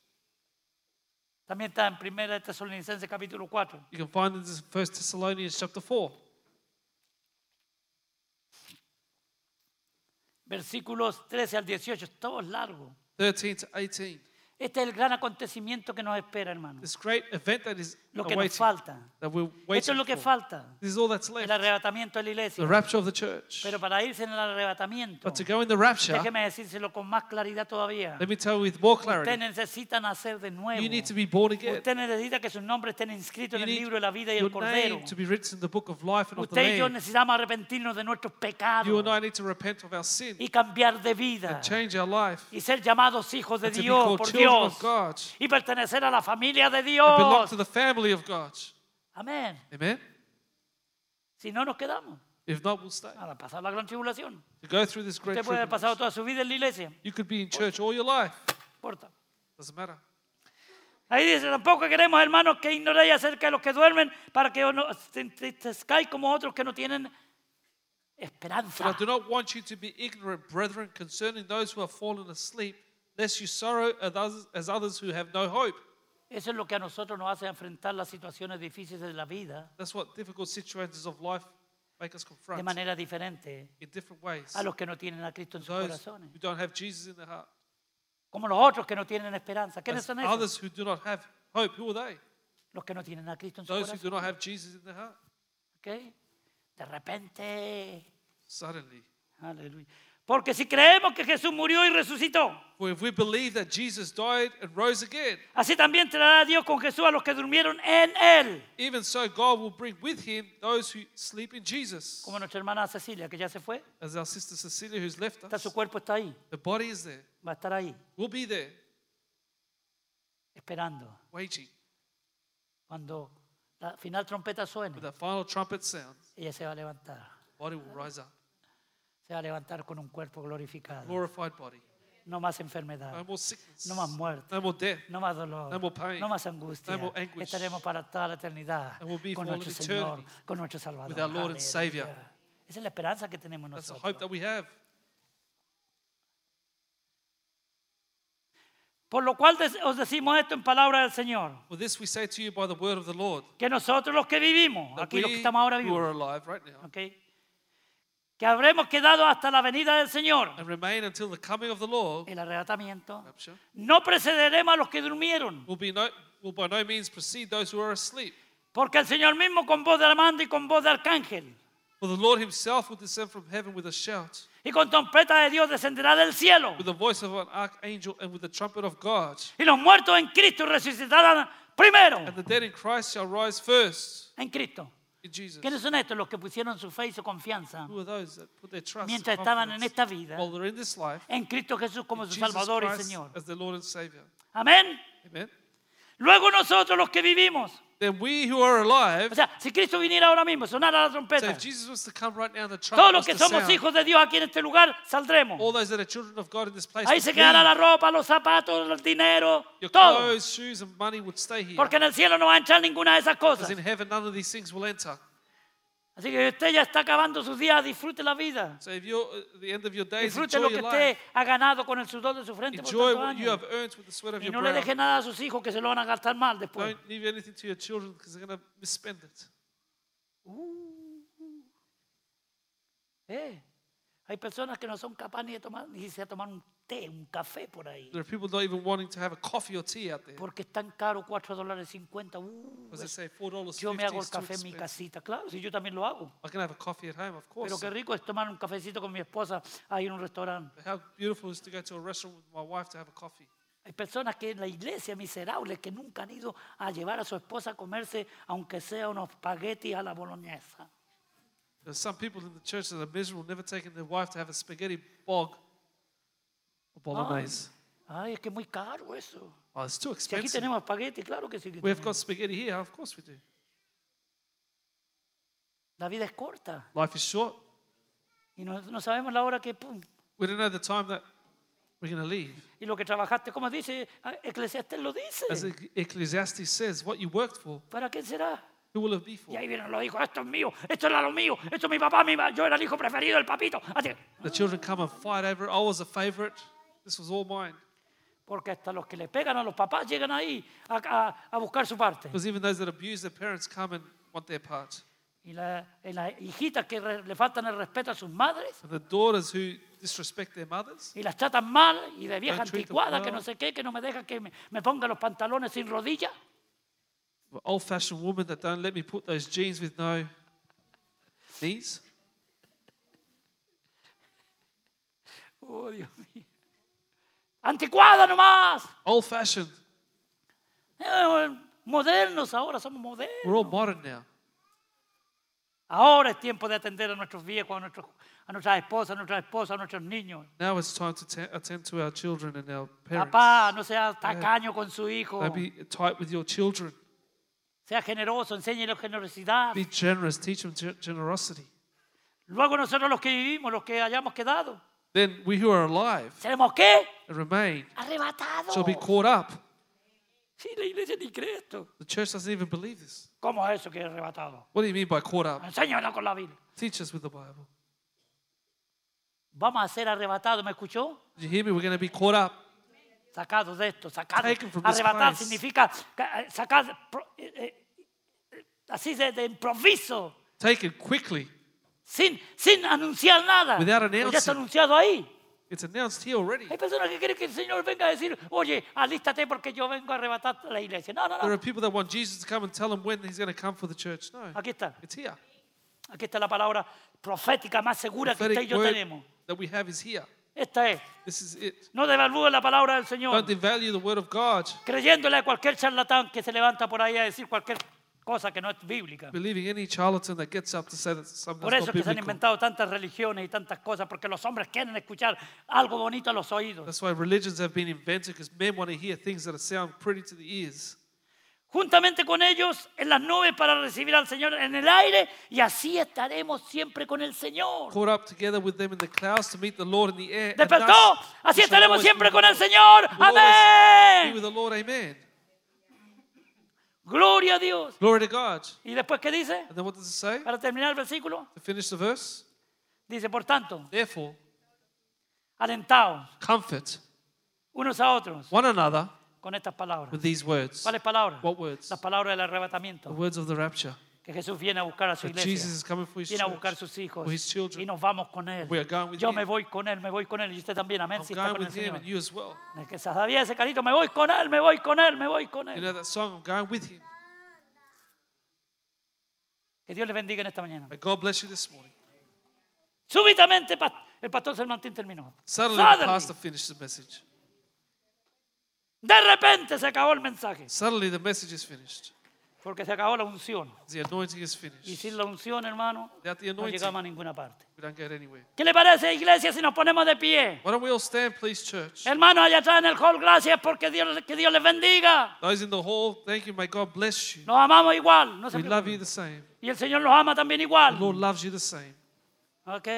[1.46, 3.78] También está en 1 Tesalonicenses capítulo 4.
[3.90, 6.10] You can find this in 1 Thessalonians chapter 4,
[10.46, 12.96] versículos 13 al 18, todo es largo.
[13.16, 14.20] 13 to 18.
[14.58, 16.80] Este es el gran acontecimiento que nos espera, hermano.
[16.80, 18.96] This great event that is Lo que nos falta.
[19.20, 20.22] Esto es lo que for.
[20.22, 20.64] falta.
[20.80, 22.66] This is all that's El arrebatamiento de la The iglesia.
[22.66, 23.60] rapture of the church.
[23.62, 27.06] Pero para irse en el arrebatamiento, But to go in the rapture, déjeme decírselo con
[27.08, 28.16] más claridad todavía.
[28.20, 30.80] let me tell you with more Usted clarity, necesita nacer de nuevo.
[30.80, 31.76] you need to be born again.
[31.76, 34.50] Usted necesita que sus nombres estén inscritos en el libro de la vida y el
[34.50, 35.00] cordero.
[35.08, 37.34] to be written in the book of life and of the Usted y yo necesitamos
[37.34, 41.02] arrepentirnos de nuestros pecados You and I need to repent of our sin y cambiar
[41.02, 44.16] de vida and change our life y ser llamados hijos de and to be Dios
[44.18, 47.50] por Dios of God y pertenecer a la familia de and belong Dios.
[47.50, 48.52] to the family of God.
[49.14, 49.56] Amén.
[49.72, 49.98] Amen?
[51.38, 53.10] Si no nos quedamos If not, we'll stay.
[53.16, 54.42] a pasar la gran tribulación.
[54.62, 56.92] To go through this great Usted puede haber pasado toda su vida en la iglesia.
[57.02, 58.34] You could be in church all your life.
[58.76, 59.08] Importa.
[59.56, 59.96] Doesn't matter.
[61.08, 64.84] Ahí dice, tampoco queremos, hermanos, que ignoréis acerca de los que duermen para que no
[65.12, 67.10] te entristezcáis como otros que no tienen
[68.16, 68.84] esperanza.
[68.84, 72.30] But I do not want you to be ignorant, brethren, concerning those who have fallen
[72.30, 72.76] asleep,
[73.16, 75.76] lest you sorrow as others who have no hope.
[76.34, 79.70] Eso es lo que a nosotros nos hace enfrentar las situaciones difíciles de la vida
[79.76, 81.46] That's what difficult situations of life
[82.00, 84.54] make us de confront manera diferente in different ways.
[84.56, 86.30] a los que no tienen a Cristo en sus Those corazones.
[86.34, 87.48] who don't have Jesus in their heart.
[88.30, 89.80] Como los otros que no tienen esperanza.
[89.80, 90.32] ¿Quiénes As son esos?
[90.34, 91.22] others who do not have
[91.52, 92.18] hope, who are they?
[92.72, 94.82] Los que no tienen a Cristo en su Those who do not have Jesus in
[94.82, 95.16] their heart.
[95.78, 95.86] ¿ok?
[96.76, 98.04] De repente,
[98.44, 99.04] Suddenly.
[99.40, 99.86] aleluya.
[100.26, 104.50] Porque si creemos que Jesús murió y resucitó, For if we believe that Jesus died
[104.62, 108.62] and rose again, así también traerá Dios con Jesús a los que durmieron en Él.
[108.78, 112.22] even so God will bring with him those who sleep in Jesus.
[112.24, 115.56] Como nuestra hermana Cecilia, que ya se fue, As our sister Cecilia, who's left está,
[115.56, 117.22] us, su cuerpo está ahí, the body is there.
[117.46, 118.72] va a estar ahí, We'll be there,
[120.54, 121.06] esperando.
[121.32, 121.68] waiting.
[122.88, 123.30] Cuando
[123.78, 127.20] la final trompeta suene, With that final trumpet sound, ella se va a levantar.
[127.58, 128.32] body will rise up.
[129.26, 131.06] Se va a levantar con un cuerpo glorificado.
[131.06, 131.80] Glorified body.
[132.26, 133.86] No más enfermedad, No more sickness.
[133.86, 135.00] no más muerte, No more death.
[135.10, 136.20] no más dolor, No more pain.
[136.20, 136.96] no más angustia.
[136.96, 137.42] No more anguish.
[137.42, 141.10] Estaremos para toda la eternidad And we'll be con nuestro Señor, con nuestro Salvador.
[141.14, 141.60] with our Lord and.
[141.60, 142.08] Savior.
[142.66, 144.66] Esa es la esperanza que tenemos That's the hope that we have.
[149.10, 152.42] Por lo cual os decimos esto en palabra del Señor, For this we say to
[152.42, 155.30] you by the word of the Lord, que nosotros los que vivimos, that aquí los
[155.30, 156.80] que estamos ahora vivos, alive right now.
[158.44, 161.86] Que habremos quedado hasta la venida del Señor, and remain until the coming of the
[161.86, 166.10] Lord, el arrebatamiento, rapture, no precederemos a los que durmieron, will, be no,
[166.42, 168.34] will by no means precede those who are asleep.
[168.74, 171.56] porque el Señor mismo con voz de mando y con voz de arcángel.
[171.98, 175.48] For the Lord himself will descend from heaven with a shout, y con trompeta de
[175.48, 179.00] Dios descenderá del cielo, with the voice of an archangel, and with the trumpet of
[179.00, 179.38] God.
[179.58, 182.18] y los muertos en Cristo resucitarán primero.
[182.18, 184.34] And the dead in Christ shall rise first.
[184.36, 184.90] En Cristo.
[185.30, 185.60] Jesus.
[185.60, 188.48] ¿Quiénes son estos los que pusieron su fe y su confianza Who are those that
[188.60, 191.24] put their trust mientras and estaban en confidence esta vida while they're in this life
[191.28, 193.30] en Cristo Jesús como in su Jesus Salvador y Christ Señor?
[193.34, 194.24] as their Lord and Savior?
[194.52, 195.00] Amén.
[195.26, 195.50] Amen.
[196.18, 200.26] Luego nosotros los que vivimos, Then we who are alive, o sea, si Cristo viniera
[200.26, 202.96] ahora mismo, sonara la so trompeta, if Jesus was to come right now, the trumpet
[202.96, 205.58] todos los was que to somos sound, hijos de Dios aquí en este lugar saldremos.
[205.60, 207.72] all those that are children of God in this place, Ahí would se quedará la
[207.74, 210.16] ropa, los zapatos, el dinero, your todo.
[210.18, 211.76] clothes, shoes, and money would stay here.
[211.76, 213.70] Porque en el cielo no va a entrar ninguna de esas Because cosas.
[213.70, 215.16] in heaven, none of these things will enter.
[216.16, 218.76] Así que usted ya está acabando sus días, disfrute la vida.
[218.80, 221.08] So if you're at the end of your days, Disfrute enjoy lo que your usted
[221.08, 221.20] life.
[221.34, 223.60] ha ganado con el sudor de su frente por Enjoy tantos what you años.
[223.60, 224.80] have earned with the sweat of Y your no le brow.
[224.80, 226.94] deje nada a sus hijos que se lo van a gastar mal después.
[226.94, 229.50] Don't leave anything to your children because they're going to misspend it.
[233.26, 233.58] Eh,
[234.26, 237.26] Hay personas que no son capaces ni de tomar, ni siquiera tomar un té, un
[237.26, 238.10] café por ahí.
[238.10, 240.62] There are people not even wanting to have a coffee or tea out there Porque
[240.62, 242.38] es tan caro, 4 dólares 50.
[242.38, 242.42] Uh,
[242.84, 244.78] because they say four dollars yo me hago el is too café en mi expensive.
[244.78, 245.20] casita.
[245.20, 246.32] Claro, si yo también lo hago.
[246.42, 247.80] I can have a coffee at home, of Pero course.
[247.80, 250.80] qué rico es tomar un cafecito con mi esposa ahí en un restaurante.
[250.88, 253.46] How beautiful is to go to a restaurant with my wife to have a coffee.
[253.84, 257.36] Hay personas que en la iglesia miserables que nunca han ido a llevar a su
[257.36, 260.88] esposa a comerse, aunque sea unos espaguetis a la boloñesa.
[261.84, 264.48] There's some people in the church that are miserable, never taking their wife to have
[264.48, 265.50] a spaghetti bog
[266.94, 267.68] or bolognese.
[268.08, 269.52] Ay, es que es muy caro eso.
[269.74, 270.60] Oh, it's too Si aquí expensive.
[270.60, 271.70] tenemos espagueti, claro que sí.
[271.72, 272.04] que We have tenemos.
[272.04, 273.38] got spaghetti here, of course we do.
[275.98, 277.54] La vida es corta Life is short.
[278.56, 280.00] y no, no sabemos la hora que pum.
[280.38, 281.22] We don't know the time that
[282.00, 282.54] we're going to leave.
[282.80, 285.44] Y lo que trabajaste, como dice ah, Eclesiastes, lo dice.
[285.50, 288.60] As Ec- Ecclesiastes says, what you worked for, ¿Para qué será?
[288.94, 289.56] Who will it be Y for?
[289.58, 292.22] ahí vienen los hijos, esto es mío, esto era lo mío, esto es mi papá,
[292.24, 293.80] mi yo era el hijo preferido del papito.
[293.94, 295.70] Así- The children come and fight over it.
[295.70, 296.54] I was a favorite.
[297.04, 297.74] This was all mine.
[298.46, 300.96] Porque hasta los que le pegan a los papás llegan ahí a,
[301.28, 302.28] a- a buscar su parte.
[302.28, 304.94] Because even those that abuse their parents come and want their part.
[305.42, 308.90] Y la- y las hijitas que re- le faltan el respeto a sus madres And
[308.92, 312.86] the daughters who disrespect their mothers, y las tratan mal y de vieja Don't treat
[312.86, 313.34] them anticuada que well.
[313.34, 316.30] no sé qué, que no me deja que me, me ponga los pantalones sin rodillas.
[317.64, 320.26] Old fashioned woman that don't let me put those jeans with no
[321.60, 322.00] knees.
[325.62, 326.44] Oh, Dios mío.
[327.64, 328.86] Anticuada nomás.
[329.06, 329.70] Old fashioned.
[331.00, 333.44] Eh, modernos ahora, somos modernos.
[333.44, 334.24] We're all modern now.
[335.88, 338.06] Ahora es tiempo de atender a nuestros viejos, a, nuestros,
[338.46, 340.46] a nuestras esposas, a nuestras esposas, a nuestros niños.
[340.58, 343.30] Now it's time to te- attend to our children and our parents.
[343.30, 345.40] Papá, no sea tacaño con su hijo.
[345.40, 346.92] Don't be tight with your children.
[347.84, 349.74] Sea generoso, enséñele generosidad.
[349.74, 350.38] Be generous.
[350.40, 351.66] Teach them ge- generosity.
[352.46, 354.80] Luego nosotros los que vivimos, los que hayamos quedado,
[355.12, 357.06] Then we who are alive ¿seremos qué?
[357.28, 358.74] and remain Arrebatados.
[358.74, 359.46] shall be caught up.
[360.56, 361.88] Sí, la iglesia ni cree esto.
[361.98, 363.30] The church doesn't even believe this.
[363.40, 364.66] ¿Cómo es eso que es arrebatado?
[364.72, 365.62] What do you mean by caught up?
[365.64, 366.56] Enséñamelo con la Biblia.
[366.76, 367.66] Teach us with the Bible.
[369.52, 371.20] Vamos a ser arrebatados, ¿me escuchó?
[371.36, 371.70] Did you hear me?
[371.70, 372.52] We're going to be caught up.
[373.34, 374.58] Sacados de esto, sacados.
[374.84, 376.86] Arrebatar significa eh, sacar
[377.36, 377.84] eh, eh,
[378.52, 381.48] eh, así de, de improviso, Taken quickly.
[382.04, 383.78] sin, sin anunciar nada.
[383.78, 384.50] Without Pues ya está announcing.
[384.52, 385.30] anunciado ahí.
[385.70, 386.66] It's announced here already.
[386.70, 390.12] Hay personas que quieren que el Señor venga a decir, oye, alístate porque yo vengo
[390.12, 391.12] a arrebatar la iglesia.
[391.12, 391.54] No, no, There no.
[391.54, 393.74] are people that want Jesus to come and tell them when he's going to come
[393.74, 394.30] for the church.
[394.32, 394.94] No, Aquí está.
[395.02, 395.34] it's here.
[396.10, 396.86] Aquí está la palabra
[397.20, 399.24] profética más segura que usted y yo tenemos.
[399.48, 400.24] that we have is here.
[400.54, 401.00] Esta es.
[401.24, 401.74] This is it.
[401.92, 403.32] No devalúe la palabra del Señor.
[403.34, 407.16] Don't devalue the word of God, creyéndole a cualquier charlatán que se levanta por ahí
[407.16, 407.78] a decir cualquier
[408.24, 409.30] cosa que no es bíblica.
[409.30, 412.00] believing any charlatan that gets up to say that something Por that's eso not es
[412.00, 412.22] que se han biblical.
[412.24, 415.36] inventado tantas religiones y tantas cosas, porque los hombres quieren escuchar
[415.66, 416.86] algo bonito a los oídos.
[416.86, 420.22] That's why religions have been invented because men want to hear things that sound pretty
[420.22, 420.96] to the ears.
[421.74, 425.98] Juntamente con ellos en las nubes para recibir al Señor en el aire y así
[425.98, 427.92] estaremos siempre con el Señor.
[427.92, 430.50] Caught up together with them in the clouds to meet the Lord in the air.
[430.50, 433.08] and Despertó, así estaremos siempre con el Señor.
[433.18, 434.40] Amén.
[434.46, 435.16] amen.
[437.04, 437.96] Gloria a Dios.
[437.98, 438.62] Glory to God.
[438.84, 439.66] ¿Y después qué dice?
[439.68, 440.38] And then what does it say?
[440.44, 442.44] Para terminar el versículo, To finish the verse,
[443.08, 444.36] dice, por tanto, therefore,
[445.58, 447.00] alentaos comfort
[447.72, 449.08] unos a otros one another
[449.44, 450.10] con estas palabras.
[450.10, 450.82] with these words.
[450.82, 451.42] ¿Cuáles palabras?
[451.44, 451.90] What words?
[451.90, 453.10] Las palabras del The arrebatamiento.
[453.10, 453.94] words of the rapture.
[454.22, 455.70] Que Jesús viene a buscar a su That Jesus iglesia.
[455.76, 456.78] is coming for his Viene a buscar church.
[456.90, 457.76] sus hijos.
[457.76, 458.66] Y nos vamos con Él.
[458.70, 459.34] We are going with Yo him.
[459.34, 460.50] me voy con Él, me voy con Él.
[460.52, 461.18] Y usted también, amén.
[461.20, 461.96] I'm Si está going con el with him Señor.
[461.96, 462.54] and you as well.
[462.80, 465.46] Es que sabía ese carito, me voy con Él, me voy con Él, me voy
[465.48, 465.80] con You Él.
[465.82, 467.02] know that song, I'm going with him.
[469.86, 470.88] Que Dios le bendiga en esta mañana.
[470.88, 471.92] May God bless you this morning.
[473.06, 473.76] Súbitamente
[474.22, 475.34] el pastor San Martín terminó.
[475.44, 476.06] Suddenly, the Suddenly.
[476.06, 477.22] pastor finished the message.
[479.06, 480.68] De repente se acabó el mensaje.
[480.68, 482.12] Suddenly, the message is finished.
[482.62, 483.70] Porque se acabó la unción.
[483.92, 484.96] The anointing is Y finished.
[484.98, 487.66] sin la unción, hermano, Without the no llegamos a ninguna parte.
[487.76, 488.46] we don't get anywhere.
[488.56, 490.60] ¿Qué le parece, iglesia, si nos ponemos de pie?
[490.64, 492.06] Why don't we all stand, please, church?
[492.06, 495.36] Hermanos, allá atrás en el hall, gracias porque Dios, que Dios les bendiga.
[495.42, 496.54] Those in the hall, thank you.
[496.54, 497.42] May God bless you.
[497.46, 498.40] Nos amamos igual.
[498.40, 499.42] No se We love you the same.
[499.60, 500.98] Y el Señor los ama también The igual.
[500.98, 501.94] Lord loves you the same.
[502.64, 502.88] ¿Ok?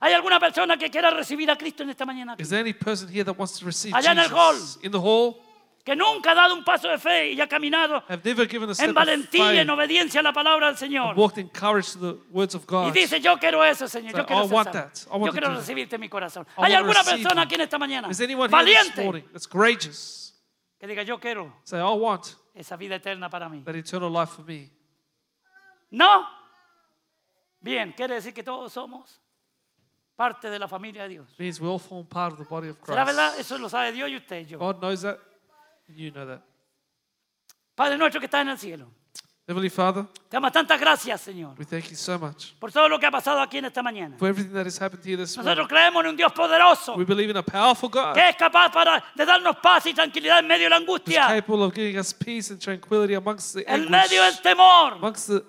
[0.00, 2.34] ¿Hay alguna persona que quiera recibir a Cristo en esta mañana?
[2.38, 4.78] Is there any person here that wants to receive Allá en el Jesus?
[4.82, 5.40] In the hall,
[5.84, 10.20] que nunca ha dado un paso de fe y ha caminado en valentía, en obediencia
[10.20, 11.14] a la palabra del Señor.
[11.14, 14.16] walked in courage to the words of Y dice, yo quiero eso, Señor.
[14.16, 14.88] Yo quiero, "I ser want salvo.
[14.88, 14.98] that.
[15.06, 16.46] I want yo quiero recibirte en mi corazón.
[16.56, 18.08] ¿Hay alguna persona aquí en esta mañana
[18.48, 19.24] valiente
[20.78, 23.62] que diga, yo quiero Say, I want esa vida eterna para mí?
[23.64, 24.70] that eternal life for me.
[25.90, 26.26] No.
[27.60, 29.20] Bien, quiere decir que todos somos
[30.16, 31.34] parte de la familia de Dios.
[31.38, 33.32] means we all form part of the body of ¿Será verdad?
[33.34, 33.40] Christ.
[33.52, 34.58] Eso lo sabe Dios y usted y yo.
[35.88, 36.40] You know that.
[37.74, 38.86] Padre nuestro que está en el cielo.
[39.46, 42.98] Heavenly Father, Te damos tantas gracias, Señor, we thank you so much por todo lo
[42.98, 44.16] que ha pasado aquí en esta mañana.
[44.16, 45.50] for everything that has happened here this morning.
[45.50, 48.70] Nosotros creemos en un Dios poderoso We believe in a powerful God que es capaz
[48.72, 51.98] para, de darnos paz y tranquilidad en medio de la who's angustia, capable of giving
[51.98, 54.92] us peace and tranquility amongst the en anguish, medio del temor.
[54.94, 55.44] amongst the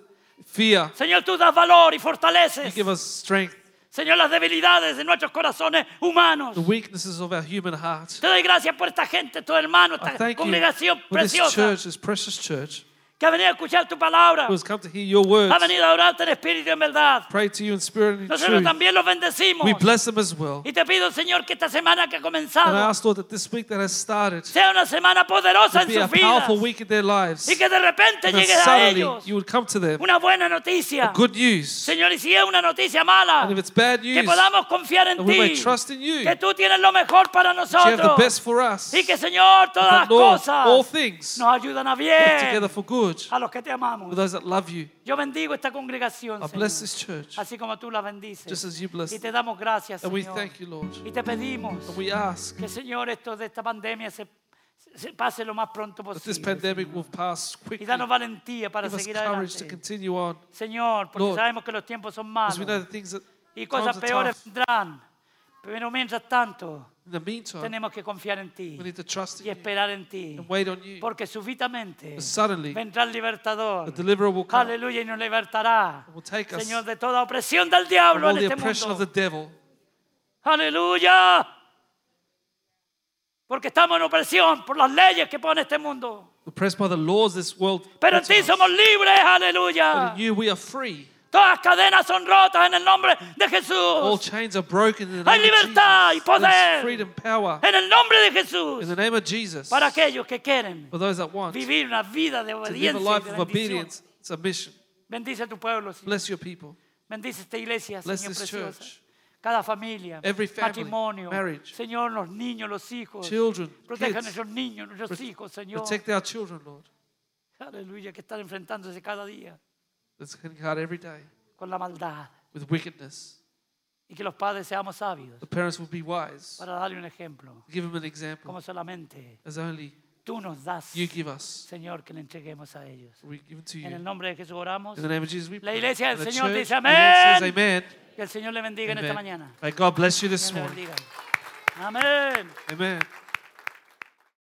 [0.45, 0.91] fear.
[0.93, 2.73] Señor, tú das valor y You fortaleces.
[2.75, 3.55] give us strength,
[3.95, 6.53] Señor, las debilidades de nuestros corazones humanos.
[6.53, 8.09] the weaknesses of our human heart.
[8.19, 11.31] Te doy gracias por esta gente, estos hermanos, I esta thank you congregación for this
[11.31, 12.85] preciosa church, this precious church,
[13.17, 15.57] que ha venido a escuchar tu palabra, who has come to hear your words, ha
[15.57, 17.23] venido a orarte en espíritu y en verdad.
[17.29, 18.63] pray to you in spirit and in Nosotros truth.
[18.65, 19.63] también los bendecimos.
[19.63, 20.61] We bless them as well.
[20.65, 23.29] Y te pido, Señor, que esta semana que ha And I comenzado ask, Lord, that
[23.29, 26.61] this week that has started sea una semana poderosa en be a sus powerful vidas.
[26.63, 27.47] week in their lives.
[27.47, 30.01] Y que de repente And that a suddenly ellos you would come to them.
[30.01, 31.13] una buena noticia.
[31.15, 31.69] Good news.
[31.71, 35.07] Señor, y si es una noticia mala, And if it's bad que news, podamos confiar
[35.07, 35.61] en that we may ti.
[35.63, 36.23] trust in you.
[36.25, 38.17] Que tú tienes lo mejor para that you have the nosotros.
[38.17, 38.93] best for us.
[38.93, 42.67] Y que, Señor, todas las That, Lord, cosas all things nos ayudan a bien together
[42.67, 44.15] for good a los que te amamos.
[44.15, 44.87] those that love you.
[45.03, 48.45] Yo bendigo esta congregación, I Señor, this church así como tú la bendices.
[48.49, 50.35] just as you bless Y te damos gracias, And we Señor.
[50.35, 50.89] thank you, Lord.
[51.05, 54.27] Y te pedimos And we ask que, Señor, esto de esta pandemia se,
[54.95, 56.55] se pase lo más pronto that this posible.
[56.55, 57.85] pandemic will pass Y quickly.
[57.85, 59.67] danos valentía para us seguir courage to adelante.
[59.67, 60.37] continue on.
[60.51, 63.21] Señor, porque Lord, sabemos que los tiempos son Because malos we know the things that
[63.55, 64.53] y times cosas are peores tough.
[64.53, 65.01] vendrán.
[65.63, 69.41] Pero mientras tanto, In the meantime, tenemos que confiar en ti we need to trust
[69.41, 70.37] y in esperar en ti.
[70.39, 70.99] and wait on you.
[70.99, 73.85] Porque súbitamente Suddenly, vendrá el libertador.
[73.85, 76.03] the deliverer will come Aleluya, y nos libertará.
[76.07, 78.53] and will take us Señor, de toda opresión del from diablo all en the este
[78.59, 79.13] oppression of the mundo.
[79.21, 79.49] devil.
[80.43, 81.47] Aleluya.
[83.47, 86.31] Porque estamos en opresión por las leyes que pone este mundo.
[86.47, 87.87] Oppressed by the laws this world.
[87.99, 88.47] Pero en puts ti us.
[88.47, 90.13] somos libres, But aleluya.
[90.15, 91.07] in you we are free.
[91.35, 94.21] Todas cadenas son rotas en el nombre de All Jesús.
[94.21, 96.25] chains are broken in the Hay name of libertad y Jesus.
[96.25, 96.81] There's poder.
[96.81, 98.87] freedom, power En el nombre de in Jesús.
[98.87, 99.69] the name of Jesus.
[99.69, 102.69] Para aquellos que quieren For those that want to vivir una vida de live a
[102.69, 103.79] obediencia y life de of bendición.
[103.79, 104.73] obedience, submission.
[105.09, 106.05] Bendice a tu pueblo, Señor.
[106.05, 106.75] Bless your people.
[107.09, 108.79] Bendice esta iglesia, Bless Señor this preciosa.
[108.79, 109.01] church.
[109.41, 111.75] Cada familia, Every family, matrimonio, marriage.
[111.75, 113.27] Señor, los niños, los hijos.
[113.29, 114.23] Children, Proteja a kids.
[114.23, 115.81] nuestros niños, nuestros hijos, Señor.
[115.81, 116.85] Protect our children, Lord.
[117.59, 119.59] Aleluya, que están enfrentándose cada día
[120.17, 121.23] That's getting hard every day
[121.57, 122.29] con la maldad.
[122.53, 123.41] with wickedness.
[124.07, 126.57] Y que los padres seamos sabios The parents will be wise.
[126.59, 127.63] para darle un ejemplo.
[127.69, 129.93] Give them an example Como solamente as only
[130.23, 131.43] tú nos das, you give us.
[131.43, 133.17] Señor, que le entreguemos a ellos.
[133.23, 134.03] We give it to En el you.
[134.03, 134.97] nombre de Jesús oramos.
[134.97, 135.77] In the name of Jesus, we La pray.
[135.77, 137.43] iglesia del Señor church, dice, "Amén".
[137.43, 137.83] amen.
[138.15, 139.15] Que el Señor le bendiga en esta Amen.
[139.25, 139.55] mañana.
[139.61, 140.87] May God bless you this morning.
[141.77, 142.49] Amén.
[142.71, 142.99] Amen.